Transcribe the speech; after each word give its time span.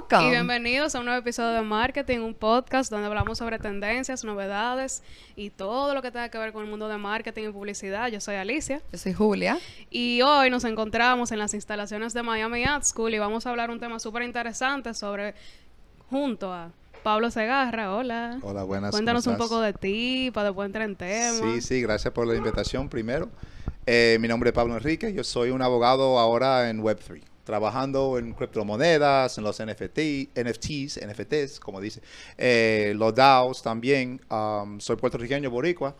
welcome. 0.00 0.28
Y 0.28 0.30
bienvenidos 0.30 0.94
a 0.94 0.98
un 0.98 1.06
nuevo 1.06 1.20
episodio 1.20 1.50
de 1.50 1.62
Marketing, 1.62 2.18
un 2.18 2.34
podcast 2.34 2.90
donde 2.90 3.06
hablamos 3.06 3.38
sobre 3.38 3.58
tendencias, 3.58 4.24
novedades 4.24 5.02
y 5.36 5.50
todo 5.50 5.94
lo 5.94 6.02
que 6.02 6.10
tenga 6.10 6.28
que 6.28 6.38
ver 6.38 6.52
con 6.52 6.64
el 6.64 6.70
mundo 6.70 6.88
de 6.88 6.96
marketing 6.96 7.48
y 7.48 7.52
publicidad. 7.52 8.08
Yo 8.08 8.20
soy 8.20 8.36
Alicia. 8.36 8.80
Yo 8.92 8.98
soy 8.98 9.12
Julia. 9.12 9.58
Y 9.90 10.22
hoy 10.22 10.50
nos 10.50 10.64
encontramos 10.64 11.32
en 11.32 11.38
las 11.38 11.54
instalaciones 11.54 12.14
de 12.14 12.22
Miami 12.22 12.64
Ad 12.64 12.82
School 12.82 13.14
y 13.14 13.18
vamos 13.18 13.46
a 13.46 13.50
hablar 13.50 13.70
un 13.70 13.78
tema 13.78 13.98
súper 13.98 14.22
interesante 14.22 14.94
sobre, 14.94 15.34
junto 16.10 16.52
a 16.52 16.70
Pablo 17.02 17.30
Segarra. 17.30 17.94
Hola. 17.94 18.38
Hola, 18.42 18.64
buenas. 18.64 18.90
Cuéntanos 18.90 19.24
¿cómo 19.24 19.36
un 19.36 19.42
poco 19.42 19.60
de 19.60 19.72
ti 19.74 20.30
para 20.32 20.48
después 20.48 20.66
entrar 20.66 20.88
en 20.88 20.96
tema. 20.96 21.54
Sí, 21.54 21.60
sí, 21.60 21.82
gracias 21.82 22.12
por 22.12 22.26
la 22.26 22.34
invitación 22.34 22.88
primero. 22.88 23.28
Eh, 23.86 24.16
mi 24.20 24.28
nombre 24.28 24.48
es 24.48 24.54
Pablo 24.54 24.76
Enrique, 24.76 25.12
yo 25.12 25.22
soy 25.22 25.50
un 25.50 25.60
abogado 25.60 26.18
ahora 26.18 26.70
en 26.70 26.82
Web3, 26.82 27.20
trabajando 27.44 28.18
en 28.18 28.32
criptomonedas, 28.32 29.38
en 29.38 29.44
los 29.44 29.58
NFT, 29.62 29.98
NFTs, 30.34 31.00
NFTs, 31.06 31.60
como 31.60 31.80
dice, 31.80 32.00
eh, 32.38 32.92
los 32.96 33.14
DAOs 33.14 33.62
también. 33.62 34.20
Um, 34.30 34.80
soy 34.80 34.96
puertorriqueño, 34.96 35.50
boricua, 35.50 35.94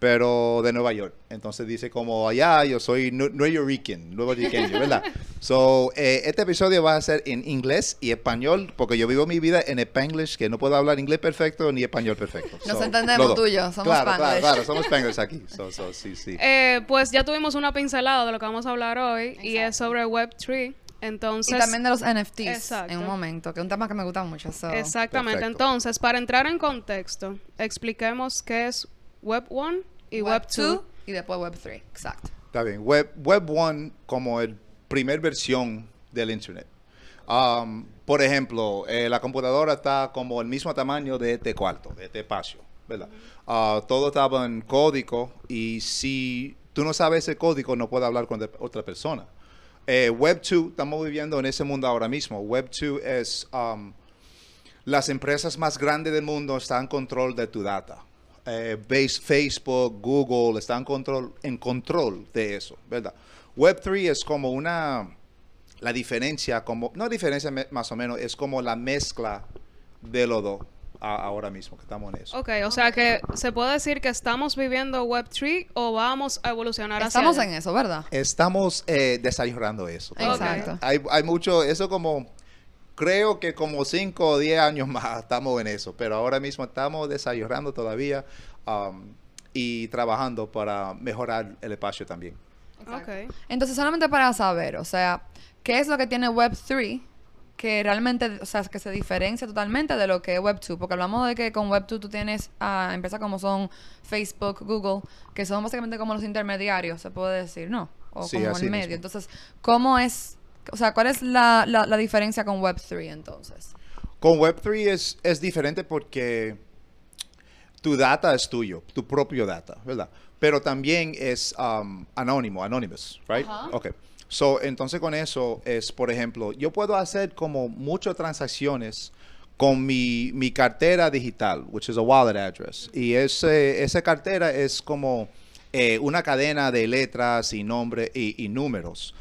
pero 0.00 0.60
de 0.62 0.72
Nueva 0.72 0.92
York. 0.92 1.12
Entonces 1.28 1.66
dice 1.66 1.90
como 1.90 2.28
allá, 2.28 2.64
yo 2.64 2.78
soy 2.78 3.10
nu- 3.10 3.30
nueyorrican, 3.30 4.14
nuevorriqueño, 4.14 4.78
¿verdad? 4.78 5.02
So, 5.40 5.92
eh, 5.94 6.22
este 6.24 6.42
episodio 6.42 6.82
va 6.82 6.96
a 6.96 7.00
ser 7.00 7.22
en 7.24 7.48
inglés 7.48 7.96
y 8.00 8.10
español, 8.10 8.72
porque 8.76 8.98
yo 8.98 9.06
vivo 9.06 9.24
mi 9.24 9.38
vida 9.38 9.62
en 9.64 9.78
Spanglish, 9.78 10.36
que 10.36 10.48
no 10.48 10.58
puedo 10.58 10.74
hablar 10.74 10.98
inglés 10.98 11.20
perfecto 11.20 11.70
ni 11.70 11.84
español 11.84 12.16
perfecto. 12.16 12.58
Nos 12.66 12.76
So, 12.78 12.82
entendemos 12.82 13.18
los 13.18 13.28
dos. 13.28 13.36
tú 13.36 13.46
y 13.46 13.52
yo, 13.52 13.60
somos 13.70 13.84
claro, 13.84 14.04
Claro, 14.04 14.16
Spanglish. 14.24 14.40
claro, 14.40 14.64
somos 14.64 14.84
Spanglish 14.86 15.18
aquí. 15.20 15.42
So, 15.46 15.70
so, 15.70 15.92
sí, 15.92 16.16
sí. 16.16 16.36
Eh, 16.40 16.80
pues 16.88 17.12
ya 17.12 17.22
tuvimos 17.24 17.54
una 17.54 17.72
pincelada 17.72 18.26
de 18.26 18.32
lo 18.32 18.40
que 18.40 18.46
vamos 18.46 18.66
a 18.66 18.70
hablar 18.70 18.98
hoy 18.98 19.38
y 19.40 19.58
es 19.58 19.76
sobre 19.76 20.04
Web3. 20.04 20.74
Entonces, 21.00 21.54
Y 21.54 21.58
también 21.58 21.82
de 21.82 21.90
los 21.90 22.00
NFTs 22.00 22.40
Exacto. 22.40 22.92
en 22.92 22.98
un 22.98 23.06
momento, 23.06 23.54
que 23.54 23.60
es 23.60 23.62
un 23.62 23.68
tema 23.68 23.86
que 23.86 23.94
me 23.94 24.04
gusta 24.04 24.24
mucho. 24.24 24.50
so. 24.52 24.70
Exactamente. 24.70 25.38
Perfecto. 25.38 25.64
Entonces, 25.64 25.98
para 25.98 26.18
entrar 26.18 26.46
en 26.46 26.58
contexto, 26.58 27.38
expliquemos 27.56 28.42
qué 28.42 28.66
es 28.66 28.88
Web 29.22 29.44
1 29.48 29.78
y 30.10 30.22
Web 30.22 30.46
2. 30.54 30.80
y 31.06 31.12
después 31.12 31.38
Web 31.38 31.56
3. 31.62 31.82
Exacto. 31.90 32.30
Está 32.46 32.62
bien. 32.62 32.82
Web, 32.82 33.12
Web 33.22 33.48
1 33.50 33.90
como 34.06 34.40
el 34.40 34.56
primer 34.88 35.20
versión 35.20 35.88
del 36.12 36.30
Internet. 36.30 36.66
Um, 37.28 37.84
por 38.04 38.22
ejemplo, 38.22 38.86
eh, 38.88 39.08
la 39.08 39.20
computadora 39.20 39.74
está 39.74 40.10
como 40.14 40.40
el 40.40 40.48
mismo 40.48 40.72
tamaño 40.72 41.18
de 41.18 41.34
este 41.34 41.54
cuarto, 41.54 41.90
de 41.90 42.06
este 42.06 42.20
espacio, 42.20 42.60
¿verdad? 42.88 43.08
Ah, 43.46 43.82
todo 43.86 44.08
estaba 44.08 44.46
en 44.46 44.62
código 44.62 45.30
y 45.46 45.80
si 45.82 46.56
tú 46.72 46.84
no 46.84 46.94
sabes 46.94 47.24
ese 47.24 47.36
código 47.36 47.76
no 47.76 47.90
puedes 47.90 48.06
hablar 48.06 48.26
con 48.26 48.40
otra 48.60 48.82
persona. 48.82 49.26
Eh, 49.90 50.10
Web 50.10 50.42
2, 50.42 50.72
estamos 50.72 51.02
viviendo 51.02 51.38
en 51.38 51.46
ese 51.46 51.64
mundo 51.64 51.86
ahora 51.86 52.08
mismo. 52.08 52.40
Web 52.40 52.68
2 52.78 53.00
es... 53.02 53.48
um, 53.54 53.94
las 54.84 55.08
empresas 55.08 55.56
más 55.56 55.78
grandes 55.78 56.12
del 56.12 56.24
mundo 56.24 56.58
están 56.58 56.82
en 56.82 56.88
control 56.88 57.34
de 57.34 57.46
tu 57.46 57.62
data. 57.62 58.04
Eh, 58.44 58.76
Facebook, 58.86 59.98
Google 60.02 60.58
están 60.58 60.80
en 60.80 60.84
control, 60.84 61.32
en 61.42 61.56
control 61.56 62.28
de 62.34 62.56
eso, 62.56 62.76
¿verdad? 62.90 63.14
Web3 63.56 64.10
es 64.10 64.24
como 64.24 64.52
una, 64.52 65.08
la 65.80 65.92
diferencia, 65.94 66.62
como, 66.64 66.92
no 66.94 67.08
diferencia 67.08 67.50
más 67.70 67.90
o 67.90 67.96
menos, 67.96 68.18
es 68.18 68.36
como 68.36 68.60
la 68.60 68.76
mezcla 68.76 69.46
de 70.02 70.26
los 70.26 70.42
dos 70.42 70.60
a- 71.00 71.16
ahora 71.16 71.50
mismo 71.50 71.76
que 71.76 71.82
estamos 71.82 72.12
en 72.14 72.22
eso. 72.22 72.38
Ok, 72.38 72.48
o 72.66 72.70
sea 72.70 72.92
que 72.92 73.20
se 73.34 73.52
puede 73.52 73.72
decir 73.72 74.00
que 74.00 74.08
estamos 74.08 74.56
viviendo 74.56 75.02
Web 75.04 75.28
3 75.28 75.66
o 75.74 75.92
vamos 75.92 76.40
a 76.42 76.50
evolucionar 76.50 77.02
hacia 77.02 77.08
Estamos 77.20 77.38
allá? 77.38 77.48
en 77.50 77.54
eso, 77.56 77.72
¿verdad? 77.72 78.04
Estamos 78.10 78.84
eh, 78.86 79.18
desarrollando 79.22 79.88
eso. 79.88 80.14
Exacto. 80.18 80.78
Hay, 80.80 81.00
hay 81.10 81.22
mucho, 81.22 81.62
eso 81.62 81.88
como, 81.88 82.26
creo 82.94 83.38
que 83.40 83.54
como 83.54 83.84
5 83.84 84.26
o 84.28 84.38
10 84.38 84.58
años 84.60 84.88
más 84.88 85.20
estamos 85.20 85.60
en 85.60 85.68
eso, 85.68 85.94
pero 85.96 86.16
ahora 86.16 86.40
mismo 86.40 86.64
estamos 86.64 87.08
desarrollando 87.08 87.72
todavía 87.72 88.24
um, 88.66 89.12
y 89.52 89.88
trabajando 89.88 90.50
para 90.50 90.94
mejorar 90.94 91.56
el 91.60 91.72
espacio 91.72 92.04
también. 92.06 92.34
Ok. 92.86 93.32
Entonces, 93.48 93.76
solamente 93.76 94.08
para 94.08 94.32
saber, 94.32 94.76
o 94.76 94.84
sea, 94.84 95.22
¿qué 95.62 95.78
es 95.80 95.88
lo 95.88 95.98
que 95.98 96.06
tiene 96.06 96.28
Web 96.28 96.56
3 96.66 97.00
que 97.58 97.82
realmente, 97.82 98.38
o 98.40 98.46
sea, 98.46 98.62
que 98.62 98.78
se 98.78 98.90
diferencia 98.90 99.46
totalmente 99.46 99.96
de 99.96 100.06
lo 100.06 100.22
que 100.22 100.34
es 100.36 100.40
Web 100.40 100.60
2? 100.66 100.78
Porque 100.78 100.94
hablamos 100.94 101.26
de 101.28 101.34
que 101.34 101.52
con 101.52 101.68
Web 101.68 101.86
2 101.86 102.00
tú 102.00 102.08
tienes 102.08 102.50
a 102.60 102.92
empresas 102.94 103.20
como 103.20 103.38
son 103.38 103.68
Facebook, 104.02 104.60
Google, 104.64 105.02
que 105.34 105.44
son 105.44 105.62
básicamente 105.62 105.98
como 105.98 106.14
los 106.14 106.22
intermediarios, 106.22 107.02
se 107.02 107.10
puede 107.10 107.42
decir, 107.42 107.68
¿no? 107.68 107.90
O 108.12 108.22
Sí, 108.22 108.36
como 108.36 108.56
el 108.56 108.70
medio. 108.70 108.86
mismo. 108.86 108.94
Entonces, 108.94 109.28
¿cómo 109.60 109.98
es, 109.98 110.38
o 110.72 110.76
sea, 110.76 110.94
cuál 110.94 111.08
es 111.08 111.20
la, 111.20 111.64
la, 111.66 111.84
la 111.84 111.96
diferencia 111.96 112.44
con 112.44 112.60
Web 112.62 112.80
3 112.88 113.12
entonces? 113.12 113.74
Con 114.20 114.38
Web3 114.38 114.88
es, 114.88 115.18
es 115.22 115.40
diferente 115.40 115.84
porque 115.84 116.56
tu 117.82 117.96
data 117.96 118.34
es 118.34 118.48
tuyo, 118.48 118.82
tu 118.92 119.06
propio 119.06 119.46
data, 119.46 119.76
¿verdad? 119.84 120.08
Pero 120.38 120.60
también 120.60 121.12
es 121.18 121.54
um, 121.58 122.06
anónimo, 122.14 122.62
anonymous, 122.62 123.20
right? 123.28 123.46
Ajá. 123.48 123.68
Okay. 123.72 123.92
So, 124.28 124.60
entonces 124.62 125.00
con 125.00 125.14
eso 125.14 125.62
es, 125.64 125.90
por 125.90 126.10
ejemplo, 126.10 126.52
yo 126.52 126.70
puedo 126.70 126.94
hacer 126.96 127.34
como 127.34 127.68
muchas 127.68 128.14
transacciones 128.14 129.12
con 129.56 129.84
mi, 129.84 130.30
mi 130.34 130.50
cartera 130.52 131.10
digital, 131.10 131.64
which 131.70 131.88
is 131.88 131.96
a 131.96 132.00
wallet 132.00 132.38
address. 132.38 132.90
Y 132.92 133.14
ese, 133.14 133.82
esa 133.82 134.02
cartera 134.02 134.52
es 134.52 134.80
como 134.82 135.28
eh, 135.72 135.98
una 135.98 136.22
cadena 136.22 136.70
de 136.70 136.86
letras 136.86 137.52
y 137.52 137.64
nombres 137.64 138.10
y, 138.14 138.42
y 138.42 138.48
números. 138.48 139.14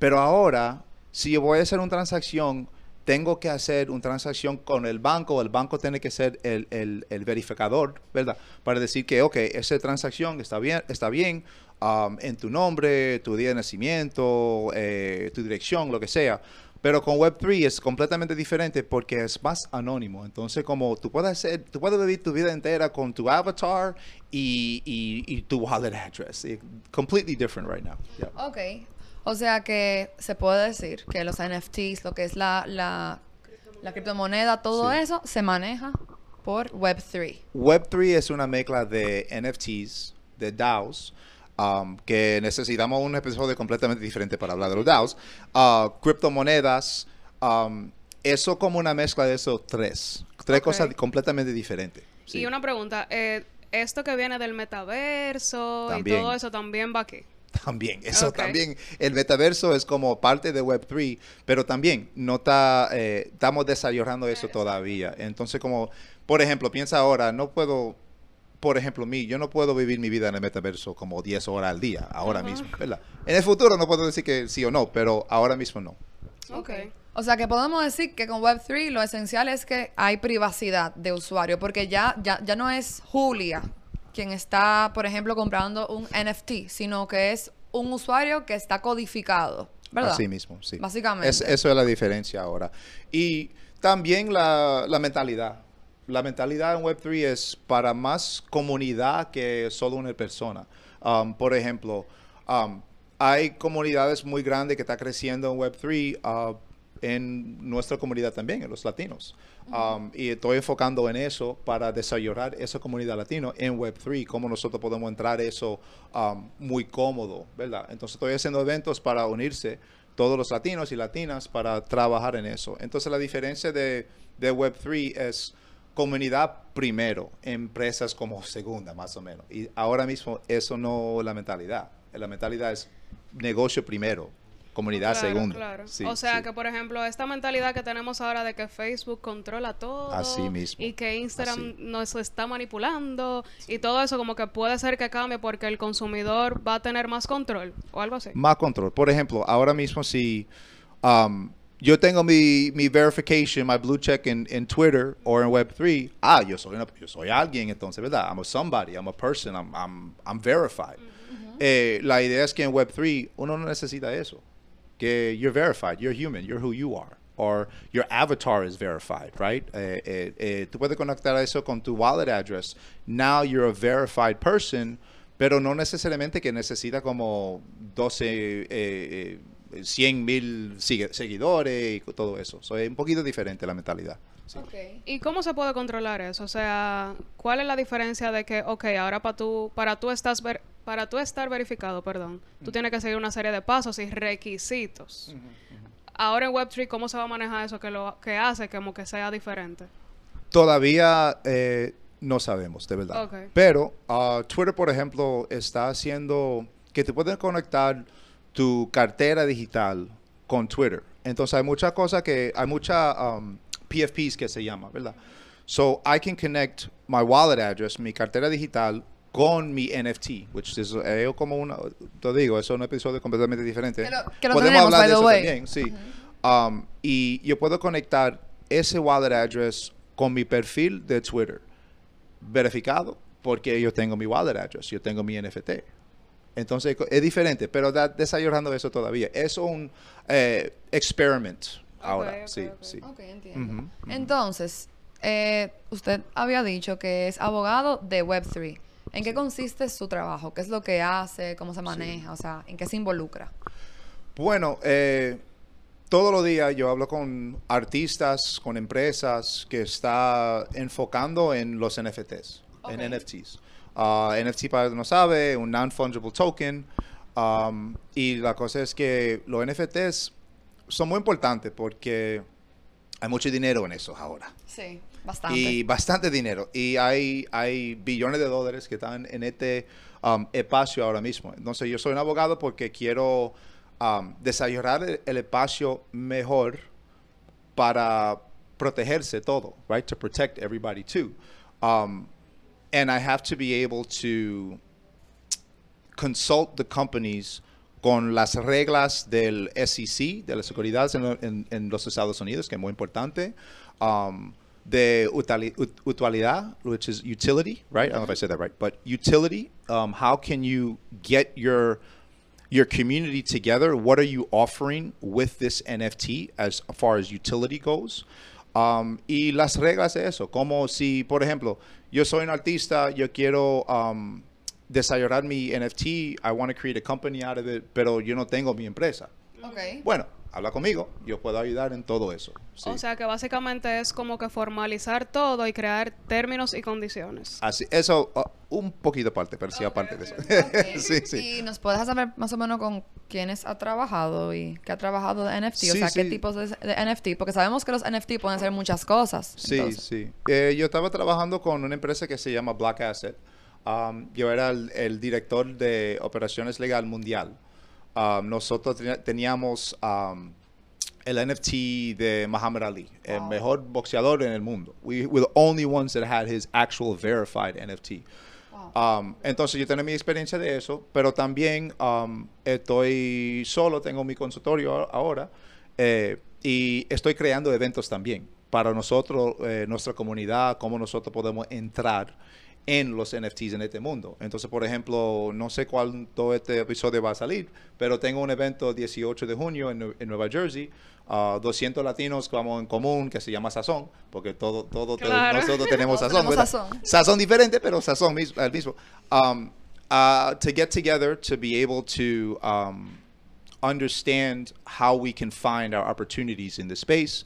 Pero 0.00 0.18
ahora, 0.18 0.82
si 1.12 1.30
yo 1.32 1.40
voy 1.40 1.58
a 1.60 1.62
hacer 1.62 1.78
una 1.78 1.90
transacción, 1.90 2.68
tengo 3.06 3.40
que 3.40 3.48
hacer 3.48 3.90
una 3.90 4.02
transacción 4.02 4.58
con 4.58 4.84
el 4.84 4.98
banco, 4.98 5.40
el 5.40 5.48
banco 5.48 5.78
tiene 5.78 5.98
que 6.00 6.10
ser 6.10 6.38
el, 6.42 6.66
el- 6.70 7.06
el 7.08 7.24
verificador, 7.24 7.94
¿verdad? 8.12 8.36
Para 8.64 8.80
decir 8.80 9.06
que, 9.06 9.22
ok, 9.22 9.36
esa 9.36 9.78
transacción 9.78 10.40
está 10.42 10.58
bien, 10.58 10.82
está 10.88 11.08
bien 11.08 11.44
um, 11.80 12.18
en 12.20 12.36
tu 12.36 12.50
nombre, 12.50 13.20
tu 13.20 13.36
día 13.36 13.50
de 13.50 13.54
nacimiento, 13.54 14.70
eh, 14.74 15.30
tu 15.34 15.42
dirección, 15.42 15.90
lo 15.90 16.00
que 16.00 16.08
sea. 16.08 16.42
Pero 16.82 17.00
con 17.02 17.16
Web3 17.16 17.64
es 17.66 17.80
completamente 17.80 18.34
diferente 18.34 18.82
porque 18.84 19.24
es 19.24 19.42
más 19.42 19.68
anónimo. 19.72 20.24
Entonces, 20.24 20.62
como 20.62 20.94
tú 20.96 21.10
puedes 21.10 21.30
hacer, 21.32 21.64
tú 21.70 21.80
puedes 21.80 21.98
vivir 21.98 22.22
tu 22.22 22.32
vida 22.32 22.52
entera 22.52 22.92
con 22.92 23.12
tu 23.14 23.28
avatar 23.30 23.94
y, 24.30 24.82
y- 24.84 25.24
y 25.26 25.42
tu 25.42 25.58
wallet 25.60 25.94
address. 25.94 26.44
It- 26.44 26.60
completely 26.90 27.34
different 27.34 27.68
right 27.68 27.82
now. 27.84 27.96
Yeah. 28.18 28.30
Ok. 28.46 28.58
O 29.28 29.34
sea 29.34 29.64
que 29.64 30.12
se 30.18 30.34
puede 30.36 30.68
decir 30.68 31.04
que 31.10 31.24
los 31.24 31.36
NFTs, 31.40 32.04
lo 32.04 32.12
que 32.14 32.22
es 32.24 32.36
la, 32.36 32.64
la, 32.68 33.18
la 33.82 33.92
criptomoneda, 33.92 34.62
todo 34.62 34.92
Sí. 34.92 34.98
eso 34.98 35.20
se 35.24 35.42
maneja 35.42 35.90
por 36.44 36.70
Web3. 36.70 37.38
Web3 37.54 38.04
es 38.16 38.30
una 38.30 38.46
mezcla 38.46 38.84
de 38.84 39.26
NFTs, 39.30 40.14
de 40.38 40.52
DAOs, 40.52 41.12
um, 41.58 41.96
que 42.06 42.38
necesitamos 42.40 43.02
un 43.02 43.16
episodio 43.16 43.56
completamente 43.56 44.04
diferente 44.04 44.38
para 44.38 44.52
hablar 44.52 44.70
de 44.70 44.76
los 44.76 44.84
DAOs, 44.84 45.16
uh, 45.54 45.90
criptomonedas, 46.00 47.08
um, 47.40 47.90
eso 48.22 48.58
como 48.60 48.78
una 48.78 48.94
mezcla 48.94 49.24
de 49.24 49.34
esos 49.34 49.66
tres, 49.66 50.24
tres 50.44 50.60
cosas 50.60 50.94
completamente 50.94 51.52
diferentes. 51.52 52.04
sí. 52.26 52.38
Y 52.42 52.46
una 52.46 52.60
pregunta, 52.60 53.08
eh, 53.10 53.44
esto 53.72 54.04
que 54.04 54.14
viene 54.14 54.38
del 54.38 54.54
metaverso 54.54 55.86
También. 55.90 56.18
y 56.18 56.20
todo 56.20 56.32
eso 56.32 56.50
también 56.52 56.92
va 56.94 57.00
aquí. 57.00 57.24
También, 57.64 58.00
eso 58.04 58.32
también. 58.32 58.76
El 58.98 59.12
metaverso 59.14 59.74
es 59.74 59.84
como 59.84 60.20
parte 60.20 60.52
de 60.52 60.62
Web3, 60.62 61.18
pero 61.44 61.64
también 61.64 62.10
no 62.14 62.36
está, 62.36 62.88
eh, 62.92 63.30
estamos 63.32 63.66
desarrollando 63.66 64.28
eso 64.28 64.48
todavía. 64.48 65.14
Entonces, 65.16 65.60
como, 65.60 65.90
por 66.26 66.42
ejemplo, 66.42 66.70
piensa 66.70 66.98
ahora, 66.98 67.32
no 67.32 67.50
puedo, 67.50 67.96
por 68.60 68.78
ejemplo, 68.78 69.06
mí, 69.06 69.26
yo 69.26 69.38
no 69.38 69.50
puedo 69.50 69.74
vivir 69.74 69.98
mi 69.98 70.10
vida 70.10 70.28
en 70.28 70.34
el 70.34 70.40
metaverso 70.40 70.94
como 70.94 71.22
10 71.22 71.48
horas 71.48 71.70
al 71.70 71.80
día, 71.80 72.06
ahora 72.10 72.42
mismo, 72.42 72.68
¿verdad? 72.78 73.00
En 73.24 73.36
el 73.36 73.42
futuro 73.42 73.76
no 73.76 73.86
puedo 73.86 74.06
decir 74.06 74.24
que 74.24 74.48
sí 74.48 74.64
o 74.64 74.70
no, 74.70 74.92
pero 74.92 75.26
ahora 75.28 75.56
mismo 75.56 75.80
no. 75.80 75.96
Ok. 76.50 76.70
O 77.14 77.22
sea 77.22 77.38
que 77.38 77.48
podemos 77.48 77.82
decir 77.82 78.14
que 78.14 78.26
con 78.26 78.42
Web3 78.42 78.90
lo 78.90 79.02
esencial 79.02 79.48
es 79.48 79.64
que 79.64 79.92
hay 79.96 80.18
privacidad 80.18 80.94
de 80.94 81.12
usuario, 81.12 81.58
porque 81.58 81.88
ya, 81.88 82.14
ya, 82.22 82.38
ya 82.44 82.56
no 82.56 82.68
es 82.68 83.02
Julia 83.06 83.62
quien 84.16 84.32
está, 84.32 84.90
por 84.94 85.04
ejemplo, 85.06 85.36
comprando 85.36 85.86
un 85.88 86.04
NFT, 86.06 86.68
sino 86.68 87.06
que 87.06 87.32
es 87.32 87.52
un 87.70 87.92
usuario 87.92 88.46
que 88.46 88.54
está 88.54 88.80
codificado, 88.80 89.68
¿verdad? 89.92 90.12
Así 90.12 90.26
mismo, 90.26 90.60
sí. 90.62 90.78
Básicamente. 90.78 91.28
Es- 91.28 91.42
eso 91.42 91.68
es 91.68 91.76
la 91.76 91.84
diferencia 91.84 92.40
ahora. 92.40 92.72
Y 93.12 93.50
también 93.80 94.32
la, 94.32 94.86
la 94.88 94.98
mentalidad. 94.98 95.60
La 96.06 96.22
mentalidad 96.22 96.74
en 96.76 96.82
Web3 96.82 97.24
es 97.26 97.56
para 97.66 97.92
más 97.92 98.42
comunidad 98.48 99.30
que 99.30 99.68
solo 99.70 99.96
una 99.96 100.14
persona. 100.14 100.66
Um, 101.04 101.34
por 101.34 101.52
ejemplo, 101.54 102.06
um, 102.48 102.80
hay 103.18 103.50
comunidades 103.50 104.24
muy 104.24 104.42
grandes 104.42 104.76
que 104.76 104.82
están 104.82 104.96
creciendo 104.98 105.52
en 105.52 105.58
Web3 105.58 106.20
uh, 106.24 106.56
en 107.06 107.68
nuestra 107.68 107.96
comunidad 107.98 108.32
también, 108.32 108.62
en 108.62 108.70
los 108.70 108.84
latinos. 108.84 109.36
Um, 109.68 110.10
y 110.12 110.30
estoy 110.30 110.56
enfocando 110.56 111.08
en 111.08 111.16
eso 111.16 111.56
para 111.64 111.92
desarrollar 111.92 112.56
esa 112.58 112.78
comunidad 112.80 113.16
latino 113.16 113.52
en 113.56 113.78
Web3, 113.78 114.26
cómo 114.26 114.48
nosotros 114.48 114.80
podemos 114.80 115.08
entrar 115.08 115.40
eso 115.40 115.78
um, 116.12 116.50
muy 116.58 116.84
cómodo, 116.84 117.46
¿verdad? 117.56 117.86
Entonces 117.90 118.16
estoy 118.16 118.34
haciendo 118.34 118.60
eventos 118.60 119.00
para 119.00 119.26
unirse 119.26 119.78
todos 120.16 120.36
los 120.36 120.50
latinos 120.50 120.90
y 120.90 120.96
latinas 120.96 121.46
para 121.46 121.84
trabajar 121.84 122.34
en 122.36 122.46
eso. 122.46 122.76
Entonces 122.80 123.10
la 123.10 123.18
diferencia 123.18 123.70
de, 123.70 124.08
de 124.38 124.52
Web3 124.52 125.16
es 125.16 125.54
comunidad 125.94 126.62
primero, 126.74 127.30
empresas 127.42 128.14
como 128.14 128.42
segunda, 128.42 128.94
más 128.94 129.16
o 129.16 129.20
menos. 129.20 129.46
Y 129.50 129.68
ahora 129.76 130.06
mismo 130.06 130.40
eso 130.48 130.76
no 130.76 131.20
es 131.20 131.24
la 131.24 131.34
mentalidad. 131.34 131.90
La 132.12 132.26
mentalidad 132.26 132.72
es 132.72 132.88
negocio 133.32 133.84
primero, 133.84 134.30
comunidad 134.76 135.12
Claro, 135.18 135.28
segunda. 135.34 135.56
claro. 135.56 135.88
Sí, 135.88 136.04
o 136.04 136.14
sea 136.14 136.36
sí. 136.36 136.42
que, 136.44 136.52
por 136.52 136.66
ejemplo, 136.66 137.04
esta 137.04 137.26
mentalidad 137.26 137.74
que 137.74 137.82
tenemos 137.82 138.20
ahora 138.20 138.44
de 138.44 138.54
que 138.54 138.68
Facebook 138.68 139.20
controla 139.20 139.72
todo 139.74 140.12
Así 140.12 140.42
mismo, 140.50 140.84
y 140.84 140.92
que 140.92 141.16
Instagram 141.16 141.54
así. 141.58 141.74
nos 141.78 142.14
está 142.14 142.46
manipulando 142.46 143.44
y 143.66 143.78
todo 143.78 144.02
eso 144.02 144.18
como 144.18 144.36
que 144.36 144.46
puede 144.46 144.78
ser 144.78 144.96
que 144.98 145.10
cambie 145.10 145.38
porque 145.38 145.66
el 145.66 145.78
consumidor 145.78 146.60
va 146.66 146.74
a 146.74 146.80
tener 146.82 147.08
más 147.08 147.26
control 147.26 147.72
o 147.90 148.00
algo 148.00 148.16
así. 148.16 148.30
más 148.34 148.56
control. 148.56 148.92
Por 148.92 149.10
ejemplo, 149.10 149.42
ahora 149.48 149.72
mismo 149.74 150.04
si 150.04 150.46
um, 151.02 151.50
yo 151.80 151.98
tengo 151.98 152.22
mi, 152.22 152.70
mi 152.74 152.88
verification, 152.88 153.66
my 153.66 153.76
blue 153.78 153.98
check 153.98 154.26
en, 154.26 154.46
en 154.50 154.66
Twitter 154.66 155.16
o 155.24 155.40
en 155.40 155.48
Web3, 155.48 156.10
ah, 156.22 156.42
yo 156.42 156.56
soy, 156.58 156.76
una- 156.76 156.86
yo 157.00 157.08
soy 157.08 157.28
alguien 157.30 157.70
entonces, 157.70 158.00
¿verdad? 158.02 158.26
I'm 158.30 158.38
a 158.40 158.44
somebody, 158.44 158.92
I'm 158.94 159.08
a 159.08 159.12
person, 159.12 159.54
I'm, 159.54 159.74
I'm, 159.74 160.14
I'm 160.26 160.38
verified. 160.40 160.98
Eh, 161.58 162.00
la 162.02 162.20
idea 162.22 162.44
es 162.44 162.52
que 162.52 162.62
en 162.64 162.70
Web3 162.72 163.30
uno 163.36 163.56
no 163.56 163.66
necesita 163.66 164.12
eso. 164.14 164.42
Que 164.98 165.32
you're 165.38 165.52
verified, 165.52 166.00
you're 166.00 166.14
human, 166.14 166.44
you're 166.44 166.60
who 166.60 166.72
you 166.72 166.94
are. 166.96 167.16
Or 167.38 167.68
your 167.92 168.06
avatar 168.08 168.64
is 168.64 168.76
verified, 168.78 169.32
right? 169.38 169.62
Eh, 169.74 170.00
eh, 170.06 170.32
eh, 170.38 170.66
tú 170.70 170.78
puedes 170.78 170.96
conectar 170.96 171.36
eso 171.42 171.62
con 171.62 171.82
tu 171.82 171.94
wallet 171.94 172.30
address. 172.30 172.74
Now 173.06 173.42
you're 173.42 173.68
a 173.68 173.72
verified 173.74 174.36
person, 174.40 174.98
pero 175.36 175.60
no 175.60 175.74
necesariamente 175.74 176.40
que 176.40 176.50
necesita 176.50 177.02
como 177.02 177.60
12, 177.94 178.24
eh, 178.26 178.66
eh, 178.70 179.38
100 179.84 180.24
mil 180.24 180.76
seguidores 180.78 181.96
y 181.96 182.12
todo 182.14 182.38
eso. 182.38 182.62
So, 182.62 182.78
es 182.78 182.88
un 182.88 182.96
poquito 182.96 183.22
diferente 183.22 183.66
la 183.66 183.74
mentalidad. 183.74 184.18
Sí. 184.46 184.58
Ok. 184.58 184.74
¿Y 185.04 185.18
cómo 185.18 185.42
se 185.42 185.52
puede 185.52 185.74
controlar 185.74 186.22
eso? 186.22 186.44
O 186.44 186.48
sea, 186.48 187.14
¿cuál 187.36 187.60
es 187.60 187.66
la 187.66 187.76
diferencia 187.76 188.32
de 188.32 188.44
que, 188.44 188.62
ok, 188.64 188.84
ahora 188.98 189.20
para 189.20 189.36
tú, 189.36 189.70
para 189.74 189.96
tú 190.00 190.10
estás 190.10 190.40
ver- 190.40 190.62
para 190.86 191.08
tú 191.08 191.18
estar 191.18 191.48
verificado, 191.48 192.00
perdón, 192.00 192.40
tú 192.64 192.70
tienes 192.70 192.92
que 192.92 193.00
seguir 193.00 193.16
una 193.16 193.32
serie 193.32 193.50
de 193.50 193.60
pasos 193.60 193.98
y 193.98 194.08
requisitos. 194.08 195.34
Ahora 196.14 196.46
en 196.46 196.52
Web3, 196.52 196.86
¿cómo 196.86 197.08
se 197.08 197.16
va 197.16 197.24
a 197.24 197.26
manejar 197.26 197.64
eso 197.64 197.80
que 197.80 197.90
lo 197.90 198.16
que 198.22 198.36
hace 198.36 198.68
como 198.68 198.94
que 198.94 199.04
sea 199.04 199.32
diferente? 199.32 199.86
Todavía 200.48 201.40
eh, 201.42 201.92
no 202.20 202.38
sabemos, 202.38 202.86
de 202.86 202.94
verdad. 202.94 203.24
Ok. 203.24 203.34
Pero 203.52 203.94
ah, 204.08 204.44
Twitter, 204.46 204.76
por 204.76 204.88
ejemplo, 204.88 205.48
está 205.50 205.88
haciendo 205.88 206.64
que 206.92 207.02
te 207.02 207.12
pueden 207.12 207.36
conectar 207.36 208.04
tu 208.52 208.88
cartera 208.92 209.44
digital 209.44 210.08
con 210.46 210.68
Twitter. 210.68 211.02
Entonces 211.24 211.54
hay 211.54 211.64
muchas 211.64 211.90
cosas 211.94 212.22
que, 212.22 212.52
hay 212.54 212.66
muchas 212.68 213.16
um, 213.18 213.58
PFPs 213.88 214.36
que 214.36 214.48
se 214.48 214.62
llama, 214.62 214.88
¿verdad? 214.90 215.16
So 215.64 216.00
I 216.06 216.20
can 216.20 216.36
connect 216.36 216.86
my 217.08 217.22
wallet 217.22 217.60
address, 217.60 217.98
mi 217.98 218.12
cartera 218.12 218.48
digital, 218.48 219.02
con 219.36 219.72
mi 219.74 219.88
NFT, 219.88 220.52
which 220.54 220.76
is 220.78 220.94
eh, 221.04 221.30
como 221.36 221.56
una, 221.56 221.76
te 222.20 222.32
digo, 222.32 222.58
eso 222.58 222.74
es 222.74 222.78
un 222.78 222.82
episodio 222.84 223.20
completamente 223.20 223.62
diferente. 223.64 224.02
Que 224.02 224.10
lo- 224.10 224.24
que 224.40 224.48
lo 224.48 224.54
Podemos 224.54 224.72
tenemos, 224.72 224.94
hablar 224.94 225.06
de 225.08 225.12
eso 225.14 225.24
way. 225.24 225.36
también, 225.44 225.66
sí. 225.66 225.92
Um, 226.42 226.86
y 227.02 227.40
yo 227.46 227.58
puedo 227.58 227.78
conectar 227.78 228.40
ese 228.68 228.98
wallet 228.98 229.32
address 229.34 229.92
con 230.14 230.32
mi 230.32 230.44
perfil 230.44 231.06
de 231.06 231.20
Twitter 231.20 231.60
verificado 232.40 233.18
porque 233.42 233.80
yo 233.80 233.92
tengo 233.92 234.16
mi 234.16 234.26
wallet 234.26 234.56
address, 234.58 234.86
yo 234.88 235.00
tengo 235.00 235.22
mi 235.22 235.40
NFT. 235.40 235.70
Entonces 236.56 236.96
es 237.10 237.22
diferente, 237.22 237.68
pero 237.68 237.92
da, 237.92 238.08
desarrollando 238.08 238.72
eso 238.72 238.90
todavía. 238.90 239.28
Es 239.34 239.58
un 239.58 239.90
eh, 240.28 240.72
experiment 240.90 241.64
ahora, 242.00 242.38
ok, 242.42 242.46
sí, 242.48 242.66
ok. 242.66 242.76
sí. 242.80 243.00
Ok, 243.02 243.20
entiendo. 243.20 243.84
Entonces, 244.08 244.88
eh, 245.22 245.70
usted 245.90 246.22
había 246.34 246.62
dicho 246.62 246.98
que 246.98 247.28
es 247.28 247.40
abogado 247.40 247.98
de 248.02 248.24
Web3. 248.24 248.78
¿En 249.16 249.24
qué 249.24 249.32
consiste 249.32 249.88
su 249.88 250.08
trabajo? 250.08 250.52
¿Qué 250.52 250.60
es 250.60 250.68
lo 250.68 250.82
que 250.82 251.00
hace? 251.00 251.56
¿Cómo 251.56 251.72
se 251.72 251.80
maneja? 251.80 252.32
O 252.32 252.36
sea, 252.36 252.62
¿en 252.66 252.76
qué 252.76 252.84
se 252.84 252.96
involucra? 252.96 253.50
Bueno, 254.36 254.78
eh, 254.82 255.38
todos 256.10 256.30
los 256.30 256.44
días 256.44 256.76
yo 256.76 256.90
hablo 256.90 257.08
con 257.08 257.58
artistas, 257.66 258.60
con 258.60 258.76
empresas 258.76 259.66
que 259.70 259.80
está 259.80 260.66
enfocando 260.74 261.54
en 261.54 261.78
los 261.78 261.98
NFTs, 261.98 262.62
en. 262.90 263.10
NFTs. 263.10 263.58
Ah, 263.94 264.36
NFT, 264.38 264.68
para 264.68 264.90
no 264.90 265.02
sabe, 265.02 265.56
un 265.56 265.70
non-fungible 265.70 266.30
token. 266.30 266.84
um, 267.34 267.94
y 268.14 268.34
la 268.34 268.54
cosa 268.54 268.82
es 268.82 268.94
que 268.94 269.42
los 269.46 269.66
NFTs 269.66 270.32
son 270.88 271.08
muy 271.08 271.16
importantes 271.16 271.72
porque 271.74 272.42
hay 273.18 273.28
mucho 273.30 273.50
dinero 273.50 273.86
en 273.86 273.92
eso 273.92 274.14
ahora. 274.14 274.52
Sí, 274.66 275.00
Y 275.56 275.82
bastante 275.82 276.30
dinero. 276.30 276.70
Y 276.72 276.96
hay, 276.96 277.46
hay 277.52 277.94
billones 277.96 278.38
de 278.40 278.46
dólares 278.46 278.88
que 278.88 278.94
están 278.96 279.26
en 279.30 279.42
este 279.42 279.86
um, 280.22 280.46
espacio 280.52 281.04
ahora 281.04 281.20
mismo. 281.20 281.52
Entonces 281.56 281.88
yo 281.88 281.98
soy 281.98 282.12
un 282.12 282.18
abogado 282.18 282.58
porque 282.58 282.90
quiero 282.90 283.52
um, 284.00 284.34
desarrollar 284.40 285.20
el, 285.24 285.36
espacio 285.36 286.04
mejor 286.12 286.78
para 287.74 288.40
protegerse 288.78 289.40
todo, 289.40 289.74
right? 289.88 290.06
To 290.06 290.16
protect 290.16 290.58
everybody 290.58 291.02
too. 291.02 291.34
Um, 291.82 292.26
and 292.92 293.10
I 293.10 293.18
have 293.18 293.42
to 293.44 293.56
be 293.56 293.82
able 293.84 294.04
to 294.22 294.78
consult 296.16 296.76
the 296.76 296.84
companies 296.84 297.62
con 298.02 298.34
las 298.34 298.54
reglas 298.54 299.28
del 299.28 299.70
SEC, 299.74 300.44
de 300.46 300.56
la 300.56 300.62
seguridad 300.62 301.14
en, 301.14 301.38
en- 301.42 301.66
en 301.70 301.88
los 301.88 302.06
Estados 302.06 302.40
Unidos, 302.40 302.68
que 302.68 302.76
es 302.76 302.80
muy 302.80 302.90
importante, 302.90 303.54
um, 304.00 304.52
de 304.88 305.26
ut- 305.32 306.02
utilidad, 306.04 306.74
which 306.82 307.08
is 307.08 307.22
utility, 307.24 307.84
right? 307.90 308.10
I 308.10 308.12
don't 308.12 308.18
know 308.18 308.24
if 308.24 308.30
I 308.30 308.34
said 308.34 308.50
that 308.50 308.58
right, 308.58 308.72
but 308.78 308.98
utility, 309.04 309.70
um, 309.88 310.12
how 310.12 310.36
can 310.36 310.62
you 310.62 310.98
get 311.22 311.52
your 311.56 311.98
your 312.70 312.84
community 312.84 313.42
together? 313.42 313.96
What 313.96 314.18
are 314.18 314.26
you 314.26 314.48
offering 314.50 315.12
with 315.20 315.58
this 315.58 315.82
NFT 315.82 316.50
as 316.58 316.82
far 316.92 317.16
as 317.16 317.30
utility 317.30 317.78
goes? 317.78 318.24
Um, 318.74 319.20
y 319.26 319.52
las 319.54 319.76
reglas 319.76 320.14
de 320.14 320.26
eso, 320.26 320.48
como 320.48 320.86
si, 320.86 321.24
por 321.24 321.40
ejemplo, 321.42 321.78
yo 322.10 322.24
soy 322.24 322.42
un 322.42 322.50
artista, 322.50 323.10
yo 323.10 323.28
quiero 323.32 323.84
um, 323.88 324.42
desarrollar 324.92 325.44
mi 325.44 325.70
NFT, 325.70 326.36
I 326.44 326.52
want 326.52 326.68
to 326.68 326.74
create 326.74 326.96
a 326.96 327.00
company 327.00 327.42
out 327.42 327.56
of 327.56 327.66
it, 327.66 327.84
pero 327.94 328.18
yo 328.18 328.34
no 328.34 328.44
tengo 328.44 328.74
mi 328.74 328.84
empresa. 328.84 329.30
Ok. 329.62 330.04
Bueno, 330.04 330.26
habla 330.56 330.70
conmigo, 330.70 331.10
yo 331.26 331.38
puedo 331.40 331.58
ayudar 331.58 331.92
en 331.92 332.02
todo 332.02 332.32
eso. 332.32 332.52
sí. 332.74 332.88
O 332.88 332.96
sea 332.96 333.14
que 333.14 333.24
básicamente 333.26 334.00
es 334.00 334.14
como 334.14 334.38
que 334.38 334.48
formalizar 334.48 335.26
todo 335.26 335.66
y 335.66 335.72
crear 335.74 336.12
términos 336.26 336.72
y 336.72 336.80
condiciones. 336.80 337.58
Así, 337.60 337.86
eso, 337.90 338.32
uh, 338.34 338.42
un 338.74 338.90
poquito 338.90 339.28
aparte, 339.28 339.58
pero 339.58 339.70
sí 339.70 339.84
aparte 339.84 340.16
de 340.16 340.24
eso. 340.24 340.34
Sí, 340.98 341.20
sí. 341.26 341.58
Y 341.58 341.62
nos 341.62 341.78
puedes 341.78 342.04
saber 342.06 342.30
más 342.36 342.52
o 342.54 342.56
menos 342.56 342.78
con 342.78 343.04
quiénes 343.28 343.66
ha 343.66 343.76
trabajado 343.76 344.54
y 344.54 344.80
qué 344.82 344.92
ha 344.92 344.96
trabajado 344.96 345.44
de 345.44 345.60
NFT, 345.60 345.74
o 345.74 345.92
Sí, 345.92 345.98
sea, 345.98 346.08
qué 346.10 346.24
tipos 346.24 346.54
de, 346.54 346.68
de 346.68 347.04
NFT, 347.14 347.36
porque 347.38 347.52
sabemos 347.52 347.84
que 347.84 347.92
los 347.92 348.02
NFT 348.10 348.40
pueden 348.40 348.58
ser 348.58 348.70
muchas 348.70 349.04
cosas. 349.04 349.52
Sí, 349.58 349.76
Entonces, 349.76 350.02
sí. 350.04 350.32
Eh, 350.48 350.74
yo 350.78 350.86
estaba 350.86 351.10
trabajando 351.10 351.60
con 351.60 351.84
una 351.84 351.94
empresa 351.94 352.26
que 352.26 352.38
se 352.38 352.50
llama 352.50 352.72
Black 352.72 353.02
Asset. 353.02 353.36
Um, 353.84 354.32
yo 354.32 354.50
era 354.50 354.70
el, 354.70 354.90
el 354.94 355.20
director 355.20 355.76
de 355.76 356.18
operaciones 356.22 356.80
legal 356.80 357.04
mundial. 357.06 357.58
Um, 358.16 358.48
nosotros 358.48 358.96
teníamos 359.24 359.94
um, 360.02 360.50
el 361.26 361.46
NFT 361.46 362.16
de 362.16 362.46
Muhammad 362.48 362.84
Ali, 362.84 363.10
el 363.24 363.42
mejor 363.42 363.82
boxeador 363.82 364.42
en 364.42 364.52
el 364.52 364.62
mundo. 364.62 364.94
We 365.02 365.26
were 365.26 365.42
the 365.42 365.52
only 365.54 365.84
ones 365.84 366.14
that 366.14 366.24
had 366.24 366.48
his 366.48 366.66
actual 366.72 367.14
verified 367.14 367.76
NFT. 367.76 368.22
Wow. 368.72 368.92
Um, 368.94 369.36
entonces 369.42 369.78
yo 369.78 369.86
tengo 369.86 370.02
mi 370.02 370.12
experiencia 370.12 370.58
de 370.58 370.76
eso, 370.76 371.02
pero 371.12 371.34
también 371.34 371.92
estoy 372.64 373.64
solo, 373.66 374.00
tengo 374.00 374.24
mi 374.24 374.34
consultorio 374.34 375.12
ahora 375.12 375.50
eh, 375.98 376.38
y 376.62 377.06
estoy 377.10 377.34
creando 377.34 377.72
eventos 377.72 378.08
también 378.08 378.48
para 378.70 378.94
nosotros, 378.94 379.56
eh, 379.60 379.84
nuestra 379.88 380.12
comunidad, 380.12 380.78
cómo 380.78 380.98
nosotros 380.98 381.32
podemos 381.32 381.66
entrar 381.70 382.34
en 382.86 383.16
los 383.16 383.34
NFTs 383.34 383.72
en 383.74 383.82
este 383.82 383.98
mundo. 384.00 384.36
Entonces, 384.40 384.70
por 384.70 384.84
ejemplo, 384.84 385.50
no 385.52 385.68
sé 385.70 385.86
cuándo 385.86 386.54
este 386.54 386.78
episodio 386.78 387.20
va 387.20 387.32
a 387.32 387.34
salir, 387.34 387.68
pero 387.98 388.20
tengo 388.20 388.40
un 388.40 388.50
evento 388.50 388.94
18 388.94 389.46
de 389.46 389.54
junio 389.54 389.90
en, 389.90 390.14
en 390.18 390.28
Nueva 390.28 390.48
Jersey, 390.48 390.88
ah, 391.28 391.58
200 391.60 392.04
latinos 392.04 392.48
que 392.48 392.54
vamos 392.54 392.78
en 392.80 392.86
común, 392.86 393.28
que 393.28 393.40
se 393.40 393.50
llama 393.50 393.70
Sazón, 393.72 394.08
porque 394.30 394.54
todo, 394.54 394.84
todo, 394.84 395.16
Claro. 395.16 395.58
nosotros 395.58 395.88
tenemos 395.88 396.20
sazón, 396.20 396.46
tenemos 396.46 396.54
sazón. 396.54 397.00
sazón 397.02 397.38
diferente, 397.38 397.80
pero 397.80 398.00
sazón 398.00 398.34
mismo, 398.34 398.62
el 398.62 398.70
mismo. 398.70 398.94
Um, 399.32 399.70
uh, 400.10 400.54
to 400.54 400.70
get 400.72 400.90
together, 400.90 401.34
to 401.36 401.56
be 401.56 401.82
able 401.82 402.02
to 402.04 402.56
um, 402.62 403.18
understand 403.82 404.72
how 404.84 405.16
we 405.16 405.32
can 405.32 405.50
find 405.50 405.92
our 405.92 406.06
opportunities 406.08 406.78
in 406.78 406.86
the 406.88 406.94
space 406.96 407.44